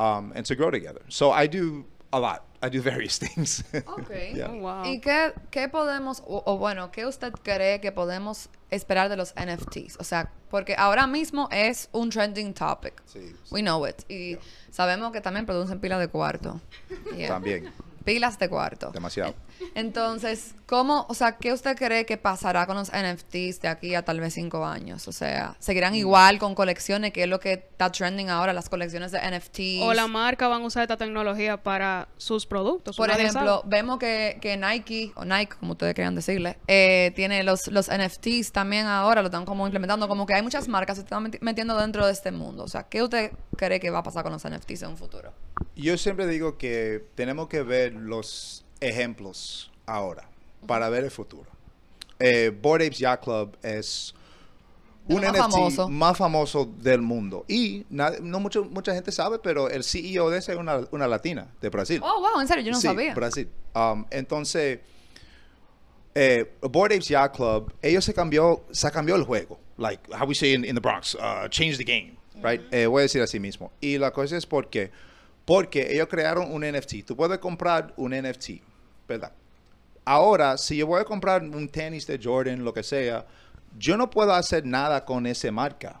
um, 0.00 0.32
and 0.34 0.44
to 0.46 0.56
grow 0.56 0.70
together. 0.70 1.02
So 1.08 1.30
I 1.30 1.46
do 1.46 1.84
a 2.12 2.18
lot. 2.18 2.44
I 2.62 2.68
do 2.68 2.82
various 2.82 3.18
things. 3.24 3.64
Ok. 3.86 4.10
Yeah. 4.34 4.50
Oh, 4.50 4.60
wow. 4.60 4.84
¿Y 4.84 5.00
qué, 5.00 5.32
qué 5.50 5.68
podemos, 5.68 6.22
o, 6.26 6.42
o 6.44 6.58
bueno, 6.58 6.90
qué 6.92 7.06
usted 7.06 7.32
cree 7.42 7.80
que 7.80 7.90
podemos 7.92 8.48
esperar 8.70 9.08
de 9.08 9.16
los 9.16 9.34
NFTs? 9.34 9.96
O 9.98 10.04
sea, 10.04 10.30
porque 10.50 10.74
ahora 10.76 11.06
mismo 11.06 11.48
es 11.50 11.88
un 11.92 12.10
trending 12.10 12.52
topic. 12.54 13.02
Sí, 13.06 13.20
sí. 13.20 13.34
We 13.50 13.62
know 13.62 13.86
it. 13.86 14.02
Y 14.10 14.36
sabemos 14.70 15.12
que 15.12 15.20
también 15.20 15.46
producen 15.46 15.80
pilas 15.80 16.00
de 16.00 16.08
cuarto. 16.08 16.60
Yeah. 17.16 17.28
También, 17.28 17.72
Pilas 18.04 18.38
de 18.38 18.48
cuarto. 18.48 18.90
demasiado. 18.92 19.34
Entonces, 19.74 20.54
¿cómo, 20.66 21.06
o 21.08 21.14
sea, 21.14 21.36
qué 21.36 21.52
usted 21.52 21.76
cree 21.76 22.06
que 22.06 22.16
pasará 22.16 22.66
con 22.66 22.76
los 22.76 22.90
NFTs 22.90 23.60
de 23.60 23.68
aquí 23.68 23.94
a 23.94 24.02
tal 24.04 24.20
vez 24.20 24.34
cinco 24.34 24.64
años? 24.64 25.06
O 25.08 25.12
sea, 25.12 25.56
¿seguirán 25.58 25.94
igual 25.94 26.38
con 26.38 26.54
colecciones, 26.54 27.12
que 27.12 27.22
es 27.24 27.28
lo 27.28 27.40
que 27.40 27.52
está 27.54 27.90
trending 27.90 28.30
ahora, 28.30 28.52
las 28.52 28.68
colecciones 28.68 29.12
de 29.12 29.18
NFTs? 29.20 29.82
O 29.82 29.94
la 29.94 30.06
marca 30.06 30.48
van 30.48 30.62
a 30.62 30.66
usar 30.66 30.82
esta 30.82 30.96
tecnología 30.96 31.62
para 31.62 32.08
sus 32.16 32.46
productos. 32.46 32.96
Por 32.96 33.10
ejemplo, 33.10 33.58
sabe. 33.60 33.62
vemos 33.66 33.98
que, 33.98 34.38
que 34.40 34.56
Nike, 34.56 35.12
o 35.14 35.24
Nike, 35.24 35.56
como 35.58 35.72
ustedes 35.72 35.94
quieran 35.94 36.14
decirle, 36.14 36.58
eh, 36.66 37.12
tiene 37.16 37.42
los, 37.42 37.66
los 37.68 37.88
NFTs 37.90 38.52
también 38.52 38.86
ahora, 38.86 39.22
lo 39.22 39.28
están 39.28 39.44
como 39.44 39.66
implementando, 39.66 40.08
como 40.08 40.26
que 40.26 40.34
hay 40.34 40.42
muchas 40.42 40.68
marcas 40.68 40.94
que 40.96 41.00
se 41.02 41.04
están 41.04 41.24
meti- 41.24 41.38
metiendo 41.40 41.76
dentro 41.78 42.06
de 42.06 42.12
este 42.12 42.30
mundo. 42.32 42.64
O 42.64 42.68
sea, 42.68 42.84
¿qué 42.84 43.02
usted 43.02 43.32
cree 43.56 43.80
que 43.80 43.90
va 43.90 43.98
a 43.98 44.02
pasar 44.02 44.22
con 44.22 44.32
los 44.32 44.42
NFTs 44.48 44.82
en 44.82 44.90
un 44.90 44.96
futuro? 44.96 45.32
Yo 45.76 45.96
siempre 45.98 46.26
digo 46.26 46.58
que 46.58 47.04
tenemos 47.14 47.48
que 47.48 47.62
ver 47.62 47.94
los 47.94 48.64
ejemplos 48.80 49.70
ahora 49.86 50.28
para 50.66 50.88
ver 50.88 51.04
el 51.04 51.10
futuro. 51.10 51.48
Eh, 52.18 52.50
Bored 52.50 52.86
Apes 52.86 52.98
Yacht 52.98 53.24
Club 53.24 53.56
es 53.62 54.14
un 55.08 55.22
lo 55.22 55.28
NFT 55.28 55.38
más 55.38 55.50
famoso. 55.52 55.88
más 55.88 56.18
famoso 56.18 56.64
del 56.80 57.00
mundo. 57.00 57.44
Y 57.48 57.84
no 57.88 58.40
mucho, 58.40 58.64
mucha 58.64 58.94
gente 58.94 59.10
sabe, 59.10 59.38
pero 59.38 59.68
el 59.70 59.82
CEO 59.84 60.28
de 60.30 60.38
ese 60.38 60.52
es 60.52 60.58
una, 60.58 60.80
una 60.90 61.08
latina 61.08 61.48
de 61.60 61.68
Brasil. 61.70 62.00
Oh, 62.04 62.20
wow, 62.20 62.40
en 62.40 62.46
serio, 62.46 62.62
yo 62.64 62.72
no 62.72 62.80
Sí, 62.80 62.86
sabía. 62.86 63.14
Brasil. 63.14 63.48
Um, 63.74 64.04
entonces, 64.10 64.80
eh, 66.14 66.50
Bored 66.60 66.92
Apes 66.92 67.08
Yacht 67.08 67.36
Club, 67.36 67.72
ellos 67.82 68.04
se 68.04 68.12
cambió, 68.12 68.62
se 68.70 68.90
cambió 68.90 69.16
el 69.16 69.24
juego. 69.24 69.58
Like, 69.78 70.02
how 70.12 70.26
we 70.26 70.34
say 70.34 70.52
in, 70.52 70.64
in 70.64 70.74
the 70.74 70.80
Bronx, 70.80 71.14
uh, 71.14 71.48
change 71.48 71.78
the 71.78 71.84
game, 71.84 72.16
right? 72.42 72.60
Eh, 72.70 72.86
voy 72.86 73.00
a 73.00 73.02
decir 73.04 73.22
así 73.22 73.40
mismo. 73.40 73.72
Y 73.80 73.96
la 73.96 74.10
cosa 74.12 74.36
es 74.36 74.44
porque, 74.44 74.90
porque 75.50 75.92
ellos 75.92 76.06
crearon 76.06 76.52
un 76.52 76.62
NFT. 76.62 77.04
Tú 77.04 77.16
puedes 77.16 77.40
comprar 77.40 77.92
un 77.96 78.12
NFT, 78.12 78.62
¿verdad? 79.08 79.32
Ahora, 80.04 80.56
si 80.56 80.76
yo 80.76 80.86
voy 80.86 81.00
a 81.00 81.04
comprar 81.04 81.42
un 81.42 81.68
tenis 81.68 82.06
de 82.06 82.20
Jordan, 82.22 82.64
lo 82.64 82.72
que 82.72 82.84
sea, 82.84 83.26
yo 83.76 83.96
no 83.96 84.08
puedo 84.08 84.32
hacer 84.32 84.64
nada 84.64 85.04
con 85.04 85.26
esa 85.26 85.50
marca. 85.50 86.00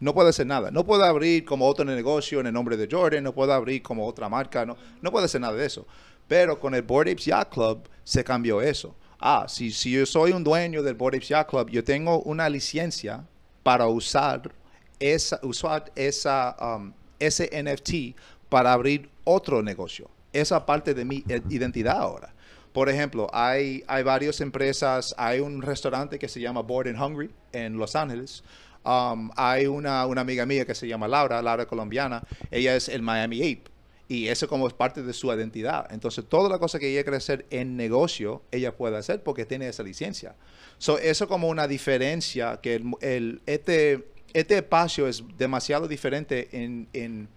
No 0.00 0.12
puedo 0.12 0.28
hacer 0.28 0.46
nada. 0.46 0.70
No 0.70 0.84
puedo 0.84 1.02
abrir 1.02 1.46
como 1.46 1.66
otro 1.66 1.86
negocio 1.86 2.40
en 2.40 2.46
el 2.48 2.52
nombre 2.52 2.76
de 2.76 2.86
Jordan, 2.90 3.24
no 3.24 3.32
puedo 3.32 3.54
abrir 3.54 3.82
como 3.82 4.06
otra 4.06 4.28
marca, 4.28 4.66
no, 4.66 4.76
no 5.00 5.10
puedo 5.10 5.24
hacer 5.24 5.40
nada 5.40 5.54
de 5.54 5.64
eso. 5.64 5.86
Pero 6.28 6.60
con 6.60 6.74
el 6.74 6.82
Bored 6.82 7.10
Apes 7.10 7.24
Yacht 7.24 7.54
Club 7.54 7.88
se 8.04 8.22
cambió 8.22 8.60
eso. 8.60 8.94
Ah, 9.18 9.46
si, 9.48 9.70
si 9.70 9.92
yo 9.92 10.04
soy 10.04 10.32
un 10.32 10.44
dueño 10.44 10.82
del 10.82 10.94
Bored 10.94 11.16
Apes 11.16 11.28
Yacht 11.30 11.48
Club, 11.48 11.70
yo 11.70 11.82
tengo 11.82 12.20
una 12.24 12.50
licencia 12.50 13.24
para 13.62 13.86
usar 13.86 14.52
esa, 14.98 15.40
usar 15.42 15.90
esa, 15.96 16.54
um, 16.60 16.92
ese 17.18 17.48
NFT 17.50 18.14
para 18.52 18.74
abrir 18.74 19.08
otro 19.24 19.62
negocio. 19.62 20.10
Esa 20.34 20.66
parte 20.66 20.92
de 20.92 21.06
mi 21.06 21.24
eh, 21.26 21.40
identidad 21.48 21.96
ahora. 21.96 22.34
Por 22.74 22.90
ejemplo, 22.90 23.30
hay, 23.32 23.82
hay 23.86 24.02
varias 24.02 24.42
empresas, 24.42 25.14
hay 25.16 25.40
un 25.40 25.62
restaurante 25.62 26.18
que 26.18 26.28
se 26.28 26.38
llama 26.38 26.60
Bored 26.60 26.94
and 26.94 27.02
Hungry 27.02 27.30
en 27.52 27.78
Los 27.78 27.96
Ángeles. 27.96 28.44
Um, 28.84 29.30
hay 29.36 29.66
una, 29.66 30.04
una 30.06 30.20
amiga 30.20 30.44
mía 30.44 30.66
que 30.66 30.74
se 30.74 30.86
llama 30.86 31.08
Laura, 31.08 31.40
Laura 31.40 31.64
colombiana. 31.66 32.22
Ella 32.50 32.76
es 32.76 32.90
el 32.90 33.00
Miami 33.00 33.38
Ape. 33.40 33.70
Y 34.08 34.28
eso 34.28 34.46
como 34.48 34.66
es 34.68 34.74
parte 34.74 35.02
de 35.02 35.14
su 35.14 35.32
identidad. 35.32 35.86
Entonces, 35.90 36.26
toda 36.28 36.50
la 36.50 36.58
cosa 36.58 36.78
que 36.78 36.90
ella 36.90 37.04
quiere 37.04 37.16
hacer 37.16 37.46
en 37.48 37.78
negocio, 37.78 38.42
ella 38.50 38.76
puede 38.76 38.98
hacer 38.98 39.22
porque 39.22 39.46
tiene 39.46 39.66
esa 39.68 39.82
licencia. 39.82 40.34
So, 40.76 40.98
eso 40.98 41.26
como 41.26 41.48
una 41.48 41.66
diferencia 41.66 42.60
que 42.60 42.74
el, 42.74 42.84
el- 43.00 43.40
este, 43.46 44.08
este 44.34 44.56
espacio 44.58 45.08
es 45.08 45.24
demasiado 45.38 45.88
diferente 45.88 46.50
en, 46.52 46.88
en, 46.92 47.28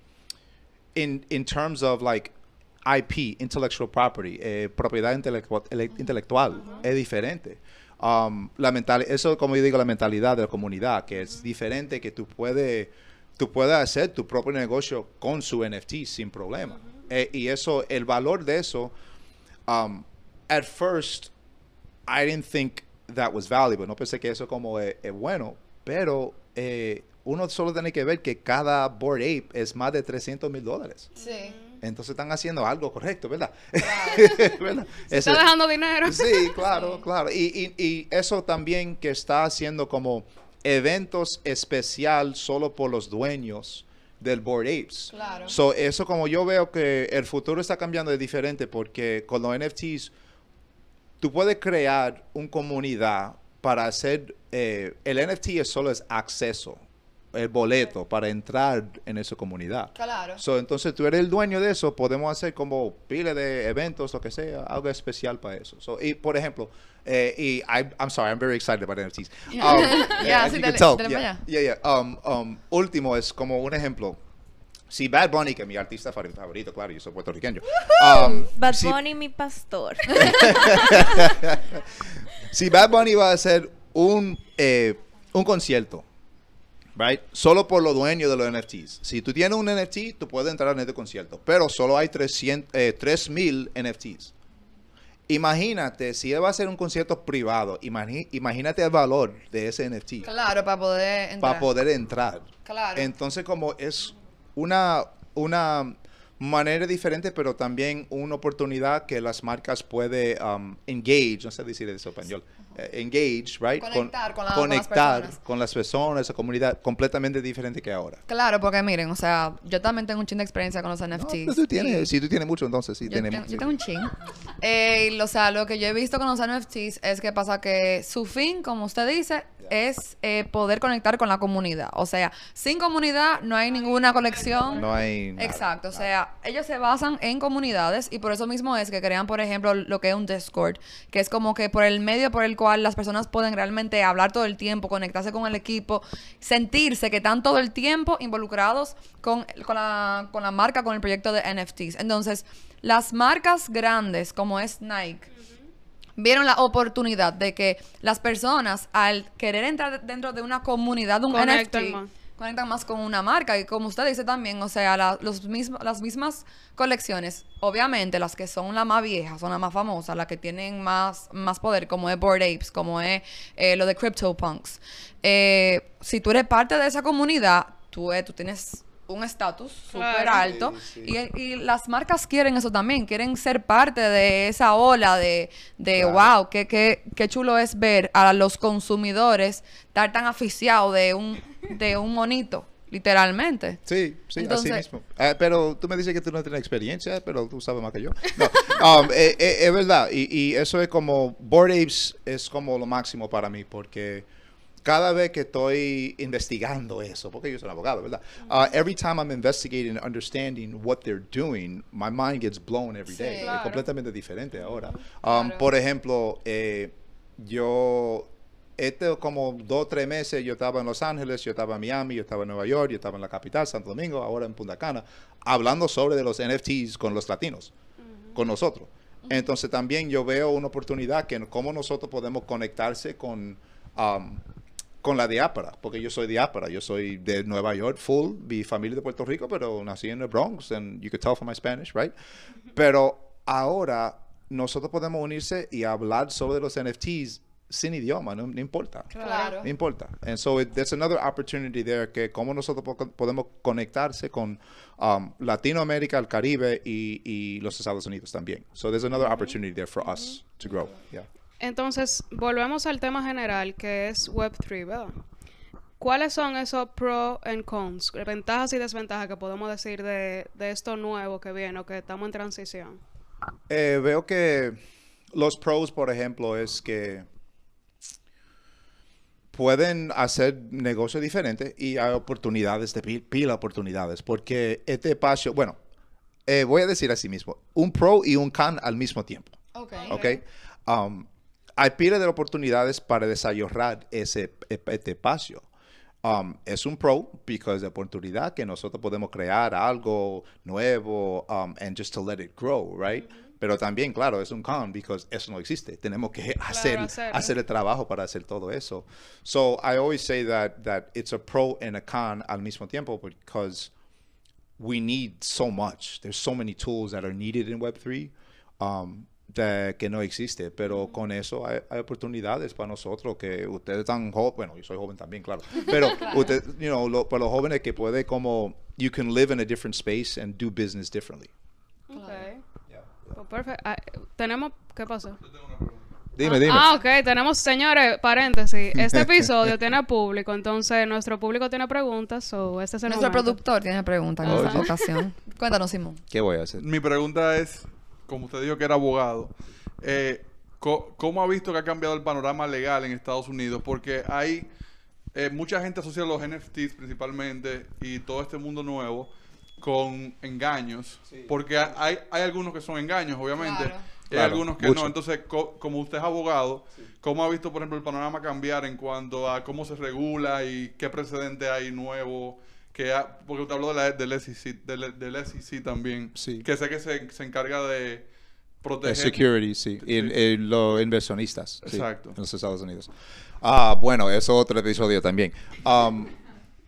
in, 0.95 1.25
in 1.29 1.45
terms 1.45 1.83
of 1.83 2.01
like 2.01 2.31
IP, 2.85 3.35
intellectual 3.39 3.87
property, 3.89 4.37
eh, 4.41 4.69
propiedad 4.69 5.13
intelectua- 5.15 5.63
ele- 5.71 5.91
intelectual, 5.97 6.61
es 6.83 6.95
diferente. 6.95 7.57
Um, 7.99 8.49
la 8.57 8.71
mental, 8.71 9.01
eso 9.07 9.37
como 9.37 9.55
yo 9.55 9.63
digo, 9.63 9.77
la 9.77 9.85
mentalidad 9.85 10.35
de 10.35 10.43
la 10.43 10.47
comunidad, 10.47 11.05
que 11.05 11.21
es 11.21 11.41
diferente, 11.41 11.99
que 11.99 12.11
tú 12.11 12.25
puedes, 12.27 12.87
tú 13.37 13.51
puedes 13.51 13.73
hacer 13.75 14.09
tu 14.13 14.25
propio 14.27 14.51
negocio 14.51 15.07
con 15.19 15.41
su 15.41 15.63
NFT 15.63 16.05
sin 16.05 16.29
problema. 16.29 16.77
Eh, 17.09 17.29
y 17.33 17.47
eso, 17.47 17.85
el 17.89 18.05
valor 18.05 18.43
de 18.45 18.57
eso, 18.59 18.91
um, 19.67 20.03
at 20.49 20.63
first, 20.65 21.29
I 22.07 22.25
didn't 22.25 22.45
think 22.45 22.83
that 23.13 23.33
was 23.33 23.47
valuable. 23.49 23.87
No 23.87 23.95
pensé 23.95 24.19
que 24.19 24.29
eso 24.29 24.47
como 24.47 24.79
es, 24.79 24.95
es 25.01 25.11
bueno, 25.11 25.55
pero 25.83 26.33
eh, 26.55 27.01
uno 27.25 27.49
solo 27.49 27.73
tiene 27.73 27.91
que 27.91 28.03
ver 28.05 28.21
que 28.21 28.37
cada 28.39 28.87
Board 28.87 29.21
Ape 29.21 29.47
es 29.53 29.75
más 29.75 29.91
de 29.91 30.01
300 30.03 30.49
mil 30.49 30.63
dólares. 30.63 31.09
Sí. 31.15 31.53
Entonces 31.81 32.11
están 32.11 32.31
haciendo 32.31 32.65
algo 32.65 32.91
correcto, 32.93 33.27
¿verdad? 33.27 33.51
¿Verdad? 34.59 34.87
Se 35.07 35.17
Ese- 35.17 35.29
está 35.31 35.43
dejando 35.43 35.67
dinero. 35.67 36.11
Sí, 36.11 36.49
claro, 36.55 37.01
claro. 37.01 37.29
Y, 37.29 37.73
y- 37.77 37.83
y 37.83 38.07
eso 38.11 38.43
también 38.43 38.95
que 38.95 39.09
está 39.09 39.43
haciendo 39.43 39.87
como 39.89 40.23
eventos 40.63 41.41
especial 41.43 42.35
solo 42.35 42.75
por 42.75 42.89
los 42.89 43.09
dueños 43.09 43.85
del 44.19 44.39
Board 44.41 44.65
Apes. 44.67 45.09
Claro. 45.11 45.47
So, 45.49 45.73
eso 45.73 46.05
como 46.05 46.27
yo 46.27 46.45
veo 46.45 46.71
que 46.71 47.05
el 47.11 47.25
futuro 47.25 47.61
está 47.61 47.77
cambiando 47.77 48.09
de 48.11 48.17
diferente 48.17 48.65
porque 48.65 49.23
con 49.27 49.41
los 49.41 49.55
NFTs 49.59 50.11
tú 51.19 51.31
puedes 51.31 51.57
crear 51.57 52.23
una 52.33 52.49
comunidad 52.49 53.35
para 53.61 53.85
hacer, 53.85 54.35
eh, 54.51 54.95
el 55.03 55.17
NFT 55.27 55.47
es 55.59 55.69
solo 55.69 55.91
es 55.91 56.03
acceso, 56.07 56.77
el 57.35 57.49
boleto 57.49 58.07
para 58.07 58.29
entrar 58.29 58.85
en 59.05 59.17
esa 59.17 59.35
comunidad. 59.35 59.91
Claro. 59.93 60.37
So, 60.37 60.57
entonces 60.57 60.93
tú 60.95 61.05
eres 61.05 61.19
el 61.19 61.29
dueño 61.29 61.59
de 61.59 61.71
eso, 61.71 61.95
podemos 61.95 62.31
hacer 62.31 62.53
como 62.53 62.93
pile 63.07 63.33
de 63.33 63.67
eventos, 63.67 64.13
lo 64.13 64.21
que 64.21 64.31
sea, 64.31 64.63
algo 64.63 64.89
especial 64.89 65.39
para 65.39 65.57
eso. 65.57 65.79
So, 65.79 65.97
y 66.01 66.13
por 66.13 66.37
ejemplo, 66.37 66.69
eh, 67.05 67.35
y 67.37 67.57
I, 67.61 67.89
I'm 67.99 68.09
sorry, 68.09 68.31
I'm 68.31 68.39
very 68.39 68.55
excited 68.55 68.83
about 68.83 68.97
NFTs. 68.97 69.29
Um, 69.53 69.79
Yeah, 70.25 70.45
as 70.45 70.51
sí, 70.51 70.57
you 70.57 70.63
can 70.63 70.73
dale- 70.75 70.97
dale 70.97 71.09
yeah, 71.09 71.37
yeah, 71.45 71.61
yeah. 71.61 71.77
Um, 71.83 72.17
um, 72.25 72.57
último 72.71 73.15
es 73.15 73.31
como 73.31 73.59
un 73.61 73.73
ejemplo. 73.73 74.17
Si 74.87 75.07
Bad 75.07 75.31
Bunny, 75.31 75.55
que 75.55 75.63
es 75.63 75.67
mi 75.67 75.75
artista 75.77 76.11
favorito, 76.13 76.35
favorito, 76.39 76.71
claro, 76.73 76.93
yo 76.93 76.99
soy 76.99 77.11
puertorriqueño. 77.11 77.61
um, 78.01 78.45
Bad 78.57 78.73
si- 78.73 78.87
Bunny, 78.87 79.13
mi 79.15 79.29
pastor. 79.29 79.95
si 82.51 82.69
Bad 82.69 82.89
Bunny 82.89 83.15
va 83.15 83.31
a 83.31 83.33
hacer 83.33 83.69
un, 83.93 84.37
eh, 84.57 84.95
un 85.33 85.43
concierto, 85.43 86.03
right? 86.97 87.21
Solo 87.31 87.67
por 87.67 87.83
los 87.83 87.93
dueños 87.93 88.29
de 88.29 88.37
los 88.37 88.51
NFTs. 88.51 88.99
Si 89.01 89.21
tú 89.21 89.33
tienes 89.33 89.57
un 89.57 89.65
NFT, 89.65 90.17
tú 90.17 90.27
puedes 90.27 90.51
entrar 90.51 90.73
en 90.73 90.79
este 90.79 90.93
concierto, 90.93 91.39
pero 91.43 91.69
solo 91.69 91.97
hay 91.97 92.09
300, 92.09 92.69
eh, 92.73 92.93
3000 92.93 93.71
NFTs. 93.75 94.33
Imagínate, 95.27 96.13
si 96.13 96.31
él 96.31 96.43
va 96.43 96.47
a 96.47 96.51
hacer 96.51 96.67
un 96.67 96.77
concierto 96.77 97.25
privado, 97.25 97.79
imagínate 97.81 98.83
el 98.83 98.91
valor 98.91 99.33
de 99.51 99.67
ese 99.67 99.89
NFT 99.89 100.23
Claro, 100.23 100.63
para 100.63 100.79
poder 100.79 101.31
entrar. 101.31 101.39
para 101.41 101.59
poder 101.59 101.87
entrar. 101.87 102.41
Claro. 102.63 103.01
Entonces, 103.01 103.43
como 103.43 103.73
es 103.79 104.13
una, 104.53 105.03
una 105.33 105.95
manera 106.37 106.85
diferente, 106.85 107.31
pero 107.31 107.55
también 107.55 108.05
una 108.09 108.35
oportunidad 108.35 109.07
que 109.07 109.19
las 109.19 109.43
marcas 109.43 109.81
pueden 109.81 110.41
um, 110.43 110.75
engage, 110.85 111.39
no 111.43 111.49
sé 111.51 111.63
decir 111.63 111.89
eso 111.89 112.09
en 112.09 112.13
español, 112.15 112.43
engage, 112.91 113.57
right? 113.59 113.81
Conectar 113.81 114.33
con 114.33 114.45
la- 114.45 114.53
con 114.53 114.69
las 114.69 114.77
conectar 114.79 115.29
con 115.43 115.59
las 115.59 115.73
personas, 115.73 116.21
esa 116.21 116.33
comunidad 116.33 116.81
completamente 116.81 117.41
diferente 117.41 117.81
que 117.81 117.91
ahora. 117.93 118.17
Claro, 118.27 118.59
porque 118.59 118.81
miren, 118.83 119.09
o 119.11 119.15
sea, 119.15 119.53
yo 119.63 119.81
también 119.81 120.05
tengo 120.07 120.19
un 120.19 120.25
chin 120.25 120.37
de 120.37 120.43
experiencia 120.43 120.81
con 120.81 120.91
los 120.91 120.99
No, 121.01 121.07
NFTs. 121.07 121.45
pero 121.45 121.55
tú 121.55 121.67
tienes, 121.67 122.03
y- 122.03 122.05
si 122.05 122.21
tú 122.21 122.27
tienes 122.29 122.47
mucho, 122.47 122.65
entonces 122.65 122.97
sí 122.97 123.05
Yo, 123.05 123.11
tienes 123.11 123.31
tengo, 123.31 123.43
mucho. 123.43 123.51
yo 123.53 123.57
tengo 123.59 123.71
un 123.71 123.77
chin. 123.77 123.99
Eh, 124.61 125.17
o 125.21 125.27
sea, 125.27 125.51
lo 125.51 125.65
que 125.65 125.79
yo 125.79 125.87
he 125.87 125.93
visto 125.93 126.17
con 126.17 126.27
los 126.27 126.39
NFTs 126.39 126.99
es 127.03 127.21
que 127.21 127.31
pasa 127.33 127.61
que 127.61 128.03
su 128.03 128.25
fin, 128.25 128.61
como 128.63 128.85
usted 128.85 129.07
dice, 129.07 129.43
es 129.71 130.15
eh, 130.21 130.47
poder 130.51 130.79
conectar 130.79 131.17
con 131.17 131.27
la 131.27 131.39
comunidad. 131.39 131.89
O 131.93 132.05
sea, 132.05 132.31
sin 132.53 132.77
comunidad 132.77 133.41
no 133.41 133.55
hay 133.55 133.71
ninguna 133.71 134.13
colección. 134.13 134.79
No 134.79 134.93
hay 134.93 135.31
nada, 135.31 135.43
Exacto, 135.47 135.87
o 135.89 135.91
sea, 135.91 136.35
ellos 136.43 136.67
se 136.67 136.77
basan 136.77 137.17
en 137.21 137.39
comunidades 137.39 138.07
y 138.11 138.19
por 138.19 138.31
eso 138.31 138.45
mismo 138.45 138.77
es 138.77 138.91
que 138.91 139.01
crean, 139.01 139.25
por 139.25 139.41
ejemplo, 139.41 139.73
lo 139.73 139.99
que 139.99 140.09
es 140.09 140.15
un 140.15 140.27
Discord, 140.27 140.77
que 141.09 141.19
es 141.19 141.29
como 141.29 141.55
que 141.55 141.69
por 141.69 141.83
el 141.83 141.99
medio 141.99 142.29
por 142.29 142.43
el 142.43 142.55
cual 142.55 142.64
las 142.77 142.95
personas 142.95 143.27
pueden 143.27 143.53
realmente 143.53 144.03
hablar 144.03 144.31
todo 144.31 144.45
el 144.45 144.57
tiempo, 144.57 144.87
conectarse 144.87 145.31
con 145.31 145.45
el 145.47 145.55
equipo, 145.55 146.01
sentirse 146.39 147.09
que 147.11 147.17
están 147.17 147.43
todo 147.43 147.59
el 147.59 147.71
tiempo 147.71 148.17
involucrados 148.19 148.95
con, 149.21 149.45
con, 149.65 149.75
la, 149.75 150.29
con 150.31 150.43
la 150.43 150.51
marca, 150.51 150.83
con 150.83 150.95
el 150.95 151.01
proyecto 151.01 151.31
de 151.31 151.41
NFTs. 151.41 151.99
Entonces, 151.99 152.45
las 152.81 153.13
marcas 153.13 153.69
grandes 153.69 154.33
como 154.33 154.59
es 154.59 154.81
Nike, 154.81 155.27
vieron 156.15 156.45
la 156.45 156.55
oportunidad 156.55 157.33
de 157.33 157.53
que 157.53 157.77
las 158.01 158.19
personas 158.19 158.89
al 158.93 159.31
querer 159.37 159.63
entrar 159.63 160.05
dentro 160.05 160.33
de 160.33 160.41
una 160.41 160.61
comunidad 160.61 161.19
de 161.19 161.27
un 161.27 161.33
Conectan 161.33 161.83
NFT 161.83 161.91
más. 161.91 162.09
Conectan 162.37 162.67
más 162.67 162.85
con 162.85 162.99
una 162.99 163.21
marca. 163.21 163.57
Y 163.57 163.65
como 163.65 163.87
usted 163.87 164.05
dice 164.05 164.23
también, 164.23 164.61
o 164.61 164.69
sea, 164.69 165.17
los 165.21 165.43
las 165.81 166.01
mismas 166.01 166.45
colecciones, 166.75 167.45
obviamente 167.59 168.19
las 168.19 168.35
que 168.35 168.47
son 168.47 168.75
las 168.75 168.85
más 168.85 169.03
viejas, 169.03 169.39
son 169.39 169.51
las 169.51 169.59
más 169.59 169.73
famosas, 169.73 170.15
las 170.15 170.27
que 170.27 170.37
tienen 170.37 170.81
más, 170.81 171.29
más 171.31 171.59
poder, 171.59 171.87
como 171.87 172.09
es 172.09 172.19
Bored 172.19 172.41
Apes, 172.43 172.71
como 172.71 173.01
es 173.01 173.21
eh, 173.55 173.75
lo 173.75 173.85
de 173.85 173.95
CryptoPunks. 173.95 174.79
Eh, 175.23 175.91
si 176.01 176.21
tú 176.21 176.31
eres 176.31 176.47
parte 176.47 176.77
de 176.77 176.87
esa 176.87 177.01
comunidad, 177.01 177.67
tú, 177.89 178.11
eh, 178.13 178.23
tú 178.23 178.33
tienes 178.33 178.84
un 179.07 179.23
estatus 179.23 179.71
súper 179.71 180.23
Claro. 180.23 180.31
alto 180.33 180.73
Sí, 180.93 181.03
y, 181.35 181.39
y 181.41 181.55
las 181.57 181.87
marcas 181.89 182.25
quieren 182.25 182.57
eso 182.57 182.71
también, 182.71 183.05
quieren 183.05 183.37
ser 183.37 183.63
parte 183.65 184.01
de 184.01 184.47
esa 184.47 184.73
ola 184.75 185.17
de, 185.17 185.49
de 185.77 186.01
Claro. 186.01 186.37
wow, 186.39 186.49
qué, 186.49 186.67
qué, 186.67 187.03
qué 187.15 187.27
chulo 187.29 187.57
es 187.57 187.77
ver 187.77 188.09
a 188.13 188.33
los 188.33 188.57
consumidores 188.57 189.63
estar 189.87 190.11
tan 190.11 190.25
aficiados 190.25 190.93
de 190.93 191.13
un, 191.13 191.39
de 191.69 191.97
un 191.97 192.13
monito, 192.13 192.65
literalmente. 192.89 193.79
Sí, 193.83 194.17
sí, 194.27 194.39
Entonces- 194.41 194.71
así 194.71 194.77
mismo. 194.79 195.01
Ah, 195.17 195.35
pero 195.37 195.75
tú 195.77 195.87
me 195.87 195.95
dices 195.97 196.13
que 196.13 196.21
tú 196.21 196.31
no 196.31 196.41
tienes 196.41 196.59
experiencia, 196.59 197.21
pero 197.23 197.47
tú 197.47 197.61
sabes 197.61 197.81
más 197.81 197.91
que 197.93 198.01
yo. 198.01 198.09
No, 198.37 198.45
um, 199.01 199.09
eh, 199.11 199.35
eh, 199.39 199.57
es 199.61 199.73
verdad. 199.73 200.09
Y, 200.11 200.27
y 200.35 200.55
eso 200.55 200.81
es 200.81 200.87
como, 200.87 201.35
Board 201.39 201.71
Apes 201.71 202.15
es 202.25 202.49
como 202.49 202.77
lo 202.79 202.85
máximo 202.85 203.29
para 203.29 203.49
mí, 203.49 203.63
porque 203.63 204.23
cada 204.85 205.13
vez 205.13 205.31
que 205.31 205.39
estoy 205.41 206.13
investigando 206.19 207.01
eso, 207.01 207.31
porque 207.31 207.51
yo 207.51 207.57
soy 207.57 207.65
un 207.65 207.71
abogado, 207.71 208.03
¿verdad? 208.03 208.21
Uh, 208.47 208.67
every 208.71 208.93
time 208.93 209.19
I'm 209.19 209.31
investigating 209.31 209.97
and 209.97 210.05
understanding 210.05 210.79
what 210.83 210.97
they're 211.03 211.23
doing, 211.31 211.83
my 211.91 212.11
mind 212.11 212.41
gets 212.43 212.63
blown 212.63 212.95
every 212.95 213.15
Sí. 213.15 213.23
day. 213.23 213.47
Es 213.47 213.61
completamente 213.63 214.11
diferente 214.11 214.61
ahora. 214.61 214.89
Um, 215.23 215.47
Claro. 215.47 215.57
Por 215.57 215.73
ejemplo, 215.73 216.39
eh, 216.45 216.91
yo, 217.37 218.27
este 218.77 219.17
como 219.17 219.53
dos 219.59 219.85
o 219.85 219.87
tres 219.87 220.07
meses, 220.07 220.43
yo 220.45 220.53
estaba 220.53 220.81
en 220.81 220.85
Los 220.85 221.01
Ángeles, 221.01 221.41
yo 221.41 221.49
estaba 221.49 221.75
en 221.75 221.81
Miami, 221.81 222.13
yo 222.13 222.21
estaba 222.21 222.43
en 222.43 222.49
Nueva 222.49 222.67
York, 222.67 222.91
yo 222.91 222.95
estaba 222.97 223.17
en 223.17 223.21
la 223.21 223.29
capital, 223.29 223.65
Santo 223.65 223.89
Domingo, 223.89 224.21
ahora 224.21 224.45
en 224.45 224.53
Punta 224.53 224.77
Cana, 224.77 225.03
hablando 225.41 225.87
sobre 225.87 226.15
de 226.15 226.23
los 226.23 226.39
NFTs 226.39 226.99
con 226.99 227.15
los 227.15 227.27
latinos, 227.27 227.73
con 228.35 228.47
nosotros. 228.47 228.87
Entonces 229.29 229.71
también 229.71 230.11
yo 230.11 230.23
veo 230.23 230.51
una 230.51 230.67
oportunidad 230.67 231.25
que 231.25 231.39
cómo 231.47 231.73
nosotros 231.73 232.11
podemos 232.11 232.43
conectarse 232.43 233.15
con, 233.17 233.57
um, 233.97 234.37
con 235.05 235.17
la 235.17 235.27
diáspora, 235.27 235.71
porque 235.79 236.01
yo 236.01 236.09
soy 236.09 236.25
diáspora, 236.25 236.67
yo 236.67 236.81
soy 236.81 237.17
de 237.17 237.43
Nueva 237.43 237.75
York, 237.75 237.97
full, 237.99 238.37
mi 238.47 238.63
familia 238.63 238.95
de 238.95 239.03
Puerto 239.03 239.23
Rico, 239.23 239.47
pero 239.47 239.83
nací 239.83 240.09
en 240.09 240.23
el 240.23 240.27
Bronx, 240.27 240.71
and 240.71 240.99
you 240.99 241.11
could 241.11 241.21
tell 241.21 241.35
from 241.35 241.47
my 241.47 241.53
Spanish, 241.53 241.93
right? 241.93 242.11
Pero 242.73 243.19
ahora 243.45 244.17
nosotros 244.49 244.89
podemos 244.91 245.21
unirse 245.23 245.67
y 245.71 245.83
hablar 245.83 246.31
sobre 246.31 246.59
los 246.59 246.75
NFTs 246.75 247.39
sin 247.69 247.93
idioma, 247.93 248.33
no, 248.35 248.47
no 248.47 248.59
importa. 248.59 249.03
Claro. 249.09 249.61
No 249.63 249.69
importa. 249.69 250.07
And 250.25 250.37
so 250.37 250.59
it, 250.59 250.73
there's 250.73 250.93
another 250.93 251.19
opportunity 251.19 251.83
there 251.83 252.07
que 252.11 252.31
cómo 252.31 252.55
nosotros 252.55 252.83
po- 252.83 252.97
podemos 253.15 253.45
conectarse 253.61 254.31
con 254.31 254.59
um, 254.97 255.33
Latinoamérica, 255.39 256.17
el 256.17 256.27
Caribe 256.27 256.81
y, 256.83 257.21
y 257.23 257.59
los 257.61 257.79
Estados 257.79 258.07
Unidos 258.07 258.31
también. 258.31 258.63
So 258.73 258.89
there's 258.89 259.03
another 259.03 259.27
opportunity 259.31 259.71
there 259.71 259.87
for 259.87 260.03
us 260.09 260.43
to 260.57 260.67
grow. 260.67 260.89
Yeah. 261.11 261.25
Entonces, 261.59 262.23
volvemos 262.31 262.85
al 262.85 262.99
tema 262.99 263.23
general 263.25 263.75
que 263.75 264.09
es 264.09 264.29
Web3, 264.31 264.85
¿verdad? 264.85 265.07
¿Cuáles 265.97 266.33
son 266.33 266.55
esos 266.57 266.89
pros 266.89 267.39
and 267.43 267.63
cons, 267.65 268.11
ventajas 268.25 268.73
y 268.73 268.77
desventajas 268.77 269.27
que 269.27 269.37
podemos 269.37 269.69
decir 269.69 270.03
de, 270.03 270.47
de 270.53 270.69
esto 270.71 270.97
nuevo 270.97 271.39
que 271.39 271.51
viene 271.51 271.79
o 271.79 271.85
que 271.85 271.97
estamos 271.97 272.25
en 272.27 272.31
transición? 272.31 272.99
Eh, 273.69 273.99
veo 274.03 274.25
que 274.25 274.73
los 275.33 275.57
pros, 275.57 275.91
por 275.91 276.09
ejemplo, 276.11 276.57
es 276.57 276.81
que 276.81 277.23
pueden 279.51 280.11
hacer 280.15 280.61
negocios 280.71 281.23
diferentes 281.23 281.73
y 281.77 281.97
hay 281.97 282.13
oportunidades 282.13 282.93
de 282.93 283.01
pi- 283.01 283.19
pila 283.19 283.53
oportunidades 283.53 284.21
porque 284.21 284.83
este 284.85 285.11
espacio, 285.11 285.53
bueno, 285.53 285.77
eh, 286.45 286.65
voy 286.65 286.81
a 286.81 286.87
decir 286.87 287.09
así 287.11 287.29
mismo, 287.29 287.57
un 287.73 287.91
pro 287.91 288.21
y 288.25 288.35
un 288.35 288.51
con 288.51 288.79
al 288.83 288.95
mismo 288.97 289.23
tiempo. 289.23 289.51
Ok. 289.73 289.93
¿ok? 290.11 290.25
Um, 290.87 291.25
hay 291.75 291.91
pila 291.91 292.19
de 292.19 292.25
oportunidades 292.25 293.01
para 293.01 293.27
desarrollar 293.27 294.07
ese, 294.11 294.53
este 294.69 295.11
espacio. 295.11 295.63
Um, 296.23 296.55
es 296.65 296.87
un 296.87 296.97
pro 296.97 297.29
because 297.45 297.81
de 297.81 297.87
oportunidad 297.87 298.55
que 298.55 298.65
nosotros 298.65 298.99
podemos 298.99 299.29
crear 299.29 299.75
algo 299.75 300.43
nuevo 300.63 301.45
um, 301.49 301.75
and 301.79 301.95
just 301.95 302.13
to 302.15 302.21
let 302.21 302.39
it 302.39 302.55
grow, 302.55 302.95
right? 302.97 303.29
Pero 303.59 303.77
también, 303.77 304.11
claro, 304.11 304.41
es 304.41 304.51
un 304.51 304.63
con 304.63 304.91
because 304.91 305.27
eso 305.29 305.51
no 305.51 305.59
existe. 305.59 305.97
Tenemos 305.97 306.31
que 306.31 306.55
hacer, 306.59 306.97
hacerlo. 306.99 307.35
hacer 307.35 307.57
el 307.59 307.65
trabajo 307.65 308.07
para 308.07 308.23
hacer 308.23 308.43
todo 308.43 308.71
eso. 308.71 309.05
So 309.43 309.79
I 309.83 309.97
always 309.97 310.21
say 310.21 310.43
that 310.45 310.83
that 310.83 311.11
it's 311.13 311.31
a 311.31 311.39
pro 311.39 311.77
and 311.79 311.95
a 311.95 312.01
con 312.01 312.43
al 312.49 312.59
mismo 312.59 312.89
tiempo 312.89 313.17
because 313.17 313.91
we 314.79 314.99
need 314.99 315.43
so 315.43 315.69
much. 315.69 316.21
There's 316.21 316.37
so 316.37 316.55
many 316.55 316.73
tools 316.73 317.11
that 317.11 317.23
are 317.23 317.33
needed 317.33 317.69
in 317.69 317.79
Web3 317.79 318.31
um, 318.81 319.27
de- 319.47 319.95
que 319.97 320.09
no 320.09 320.21
existe. 320.21 320.71
Pero 320.71 321.09
con 321.11 321.31
eso 321.31 321.65
hay, 321.67 321.79
hay 321.89 321.99
oportunidades 321.99 322.73
para 322.73 322.87
nosotros 322.87 323.35
que 323.37 323.67
ustedes 323.67 323.99
están 323.99 324.31
jóvenes. 324.31 324.55
Bueno, 324.55 324.77
yo 324.77 324.83
soy 324.83 324.97
joven 324.97 325.17
también, 325.17 325.43
claro. 325.43 325.61
Pero, 325.85 326.09
usted, 326.35 326.63
you 326.79 326.87
know, 326.89 327.07
lo- 327.09 327.27
para 327.29 327.41
los 327.43 327.49
jóvenes 327.49 327.81
que 327.81 327.93
puede 327.93 328.25
como, 328.25 328.75
you 328.97 329.11
can 329.11 329.33
live 329.33 329.53
in 329.53 329.59
a 329.59 329.65
different 329.65 329.95
space 329.95 330.39
and 330.41 330.57
do 330.57 330.69
business 330.69 331.09
differently. 331.11 331.49
Ok. 332.09 332.29
Pues 333.33 333.47
perfecto. 333.47 333.81
Ah, 333.85 333.95
tenemos, 334.35 334.71
¿qué 334.95 335.05
pasó? 335.05 335.37
Dime, 336.37 336.57
ah, 336.57 336.59
dime. 336.59 336.71
Ah, 336.73 336.93
ok, 336.95 337.23
tenemos, 337.23 337.57
señores, 337.57 338.19
paréntesis. 338.19 338.91
Este 338.95 339.21
episodio 339.21 339.79
tiene 339.79 340.03
público, 340.03 340.53
entonces 340.53 341.07
nuestro 341.07 341.39
público 341.39 341.69
tiene 341.69 341.87
preguntas, 341.87 342.53
o 342.53 342.81
este 342.81 342.97
es 342.97 343.03
el 343.03 343.09
Nuestro 343.09 343.29
momento. 343.29 343.43
productor 343.55 343.81
tiene 343.81 344.03
preguntas 344.03 344.45
en 344.45 344.51
Oye. 344.53 344.67
esta 344.67 344.79
ocasión. 344.79 345.33
Cuéntanos, 345.57 345.89
Simón. 345.89 346.15
¿Qué 346.29 346.39
voy 346.41 346.57
a 346.57 346.63
hacer? 346.63 346.81
Mi 346.83 346.99
pregunta 346.99 347.57
es, 347.57 347.87
como 348.27 348.45
usted 348.45 348.61
dijo 348.61 348.77
que 348.77 348.83
era 348.85 348.95
abogado, 348.95 349.49
eh, 350.01 350.43
¿cómo 350.79 351.41
ha 351.41 351.47
visto 351.47 351.71
que 351.71 351.79
ha 351.79 351.83
cambiado 351.83 352.15
el 352.15 352.21
panorama 352.21 352.67
legal 352.67 353.05
en 353.05 353.11
Estados 353.11 353.47
Unidos? 353.47 353.81
Porque 353.83 354.23
hay 354.27 354.67
eh, 355.33 355.49
mucha 355.51 355.81
gente 355.81 355.99
asocia 355.99 356.23
los 356.25 356.41
NFTs 356.41 356.93
principalmente 356.95 357.85
y 358.01 358.19
todo 358.19 358.41
este 358.41 358.57
mundo 358.57 358.83
nuevo 358.83 359.29
con 359.79 360.33
engaños, 360.41 361.19
porque 361.47 361.77
ha- 361.77 361.93
hay, 361.97 362.17
hay 362.31 362.41
algunos 362.43 362.73
que 362.73 362.81
son 362.81 362.97
engaños, 362.97 363.37
obviamente, 363.39 363.83
Claro. 363.83 363.95
y 363.95 364.25
hay 364.25 364.29
Claro, 364.29 364.45
algunos 364.53 364.77
que 364.77 364.87
mucho. 364.87 365.01
no. 365.01 365.07
Entonces, 365.07 365.39
co- 365.47 365.77
como 365.77 365.99
usted 365.99 366.17
es 366.17 366.23
abogado, 366.23 366.85
¿cómo 367.21 367.43
ha 367.43 367.49
visto, 367.49 367.71
por 367.71 367.81
ejemplo, 367.81 367.97
el 367.97 368.03
panorama 368.03 368.41
cambiar 368.41 368.85
en 368.85 368.95
cuanto 368.97 369.51
a 369.51 369.63
cómo 369.63 369.83
se 369.85 369.95
regula 369.95 370.63
y 370.63 370.95
qué 370.97 371.09
precedente 371.09 371.69
hay 371.69 371.91
nuevo? 371.91 372.57
Que 372.95 373.11
ha- 373.11 373.39
porque 373.45 373.63
usted 373.63 373.75
habló 373.75 373.89
de 373.89 373.93
la, 373.95 374.11
del, 374.13 374.39
SEC, 374.39 374.85
del, 374.85 375.19
del 375.19 375.35
SEC 375.45 375.83
también, 375.83 376.31
Sí. 376.33 376.63
que 376.63 376.77
sé 376.77 376.87
que 376.87 376.97
se, 376.97 377.29
se 377.29 377.43
encarga 377.43 377.85
de 377.87 378.25
proteger. 378.81 379.17
security, 379.17 379.75
sí. 379.75 379.99
Sí. 379.99 380.05
En 380.07 380.69
los 380.69 381.01
inversionistas. 381.01 381.81
sí, 381.85 381.97
Exacto. 381.97 382.29
en 382.29 382.35
los 382.37 382.53
Estados 382.53 382.81
Unidos. 382.81 383.11
Ah, 383.61 383.97
bueno, 383.99 384.29
eso 384.29 384.37
es 384.37 384.61
otro 384.61 384.79
episodio 384.79 385.21
también. 385.21 385.51
Um, 385.83 386.25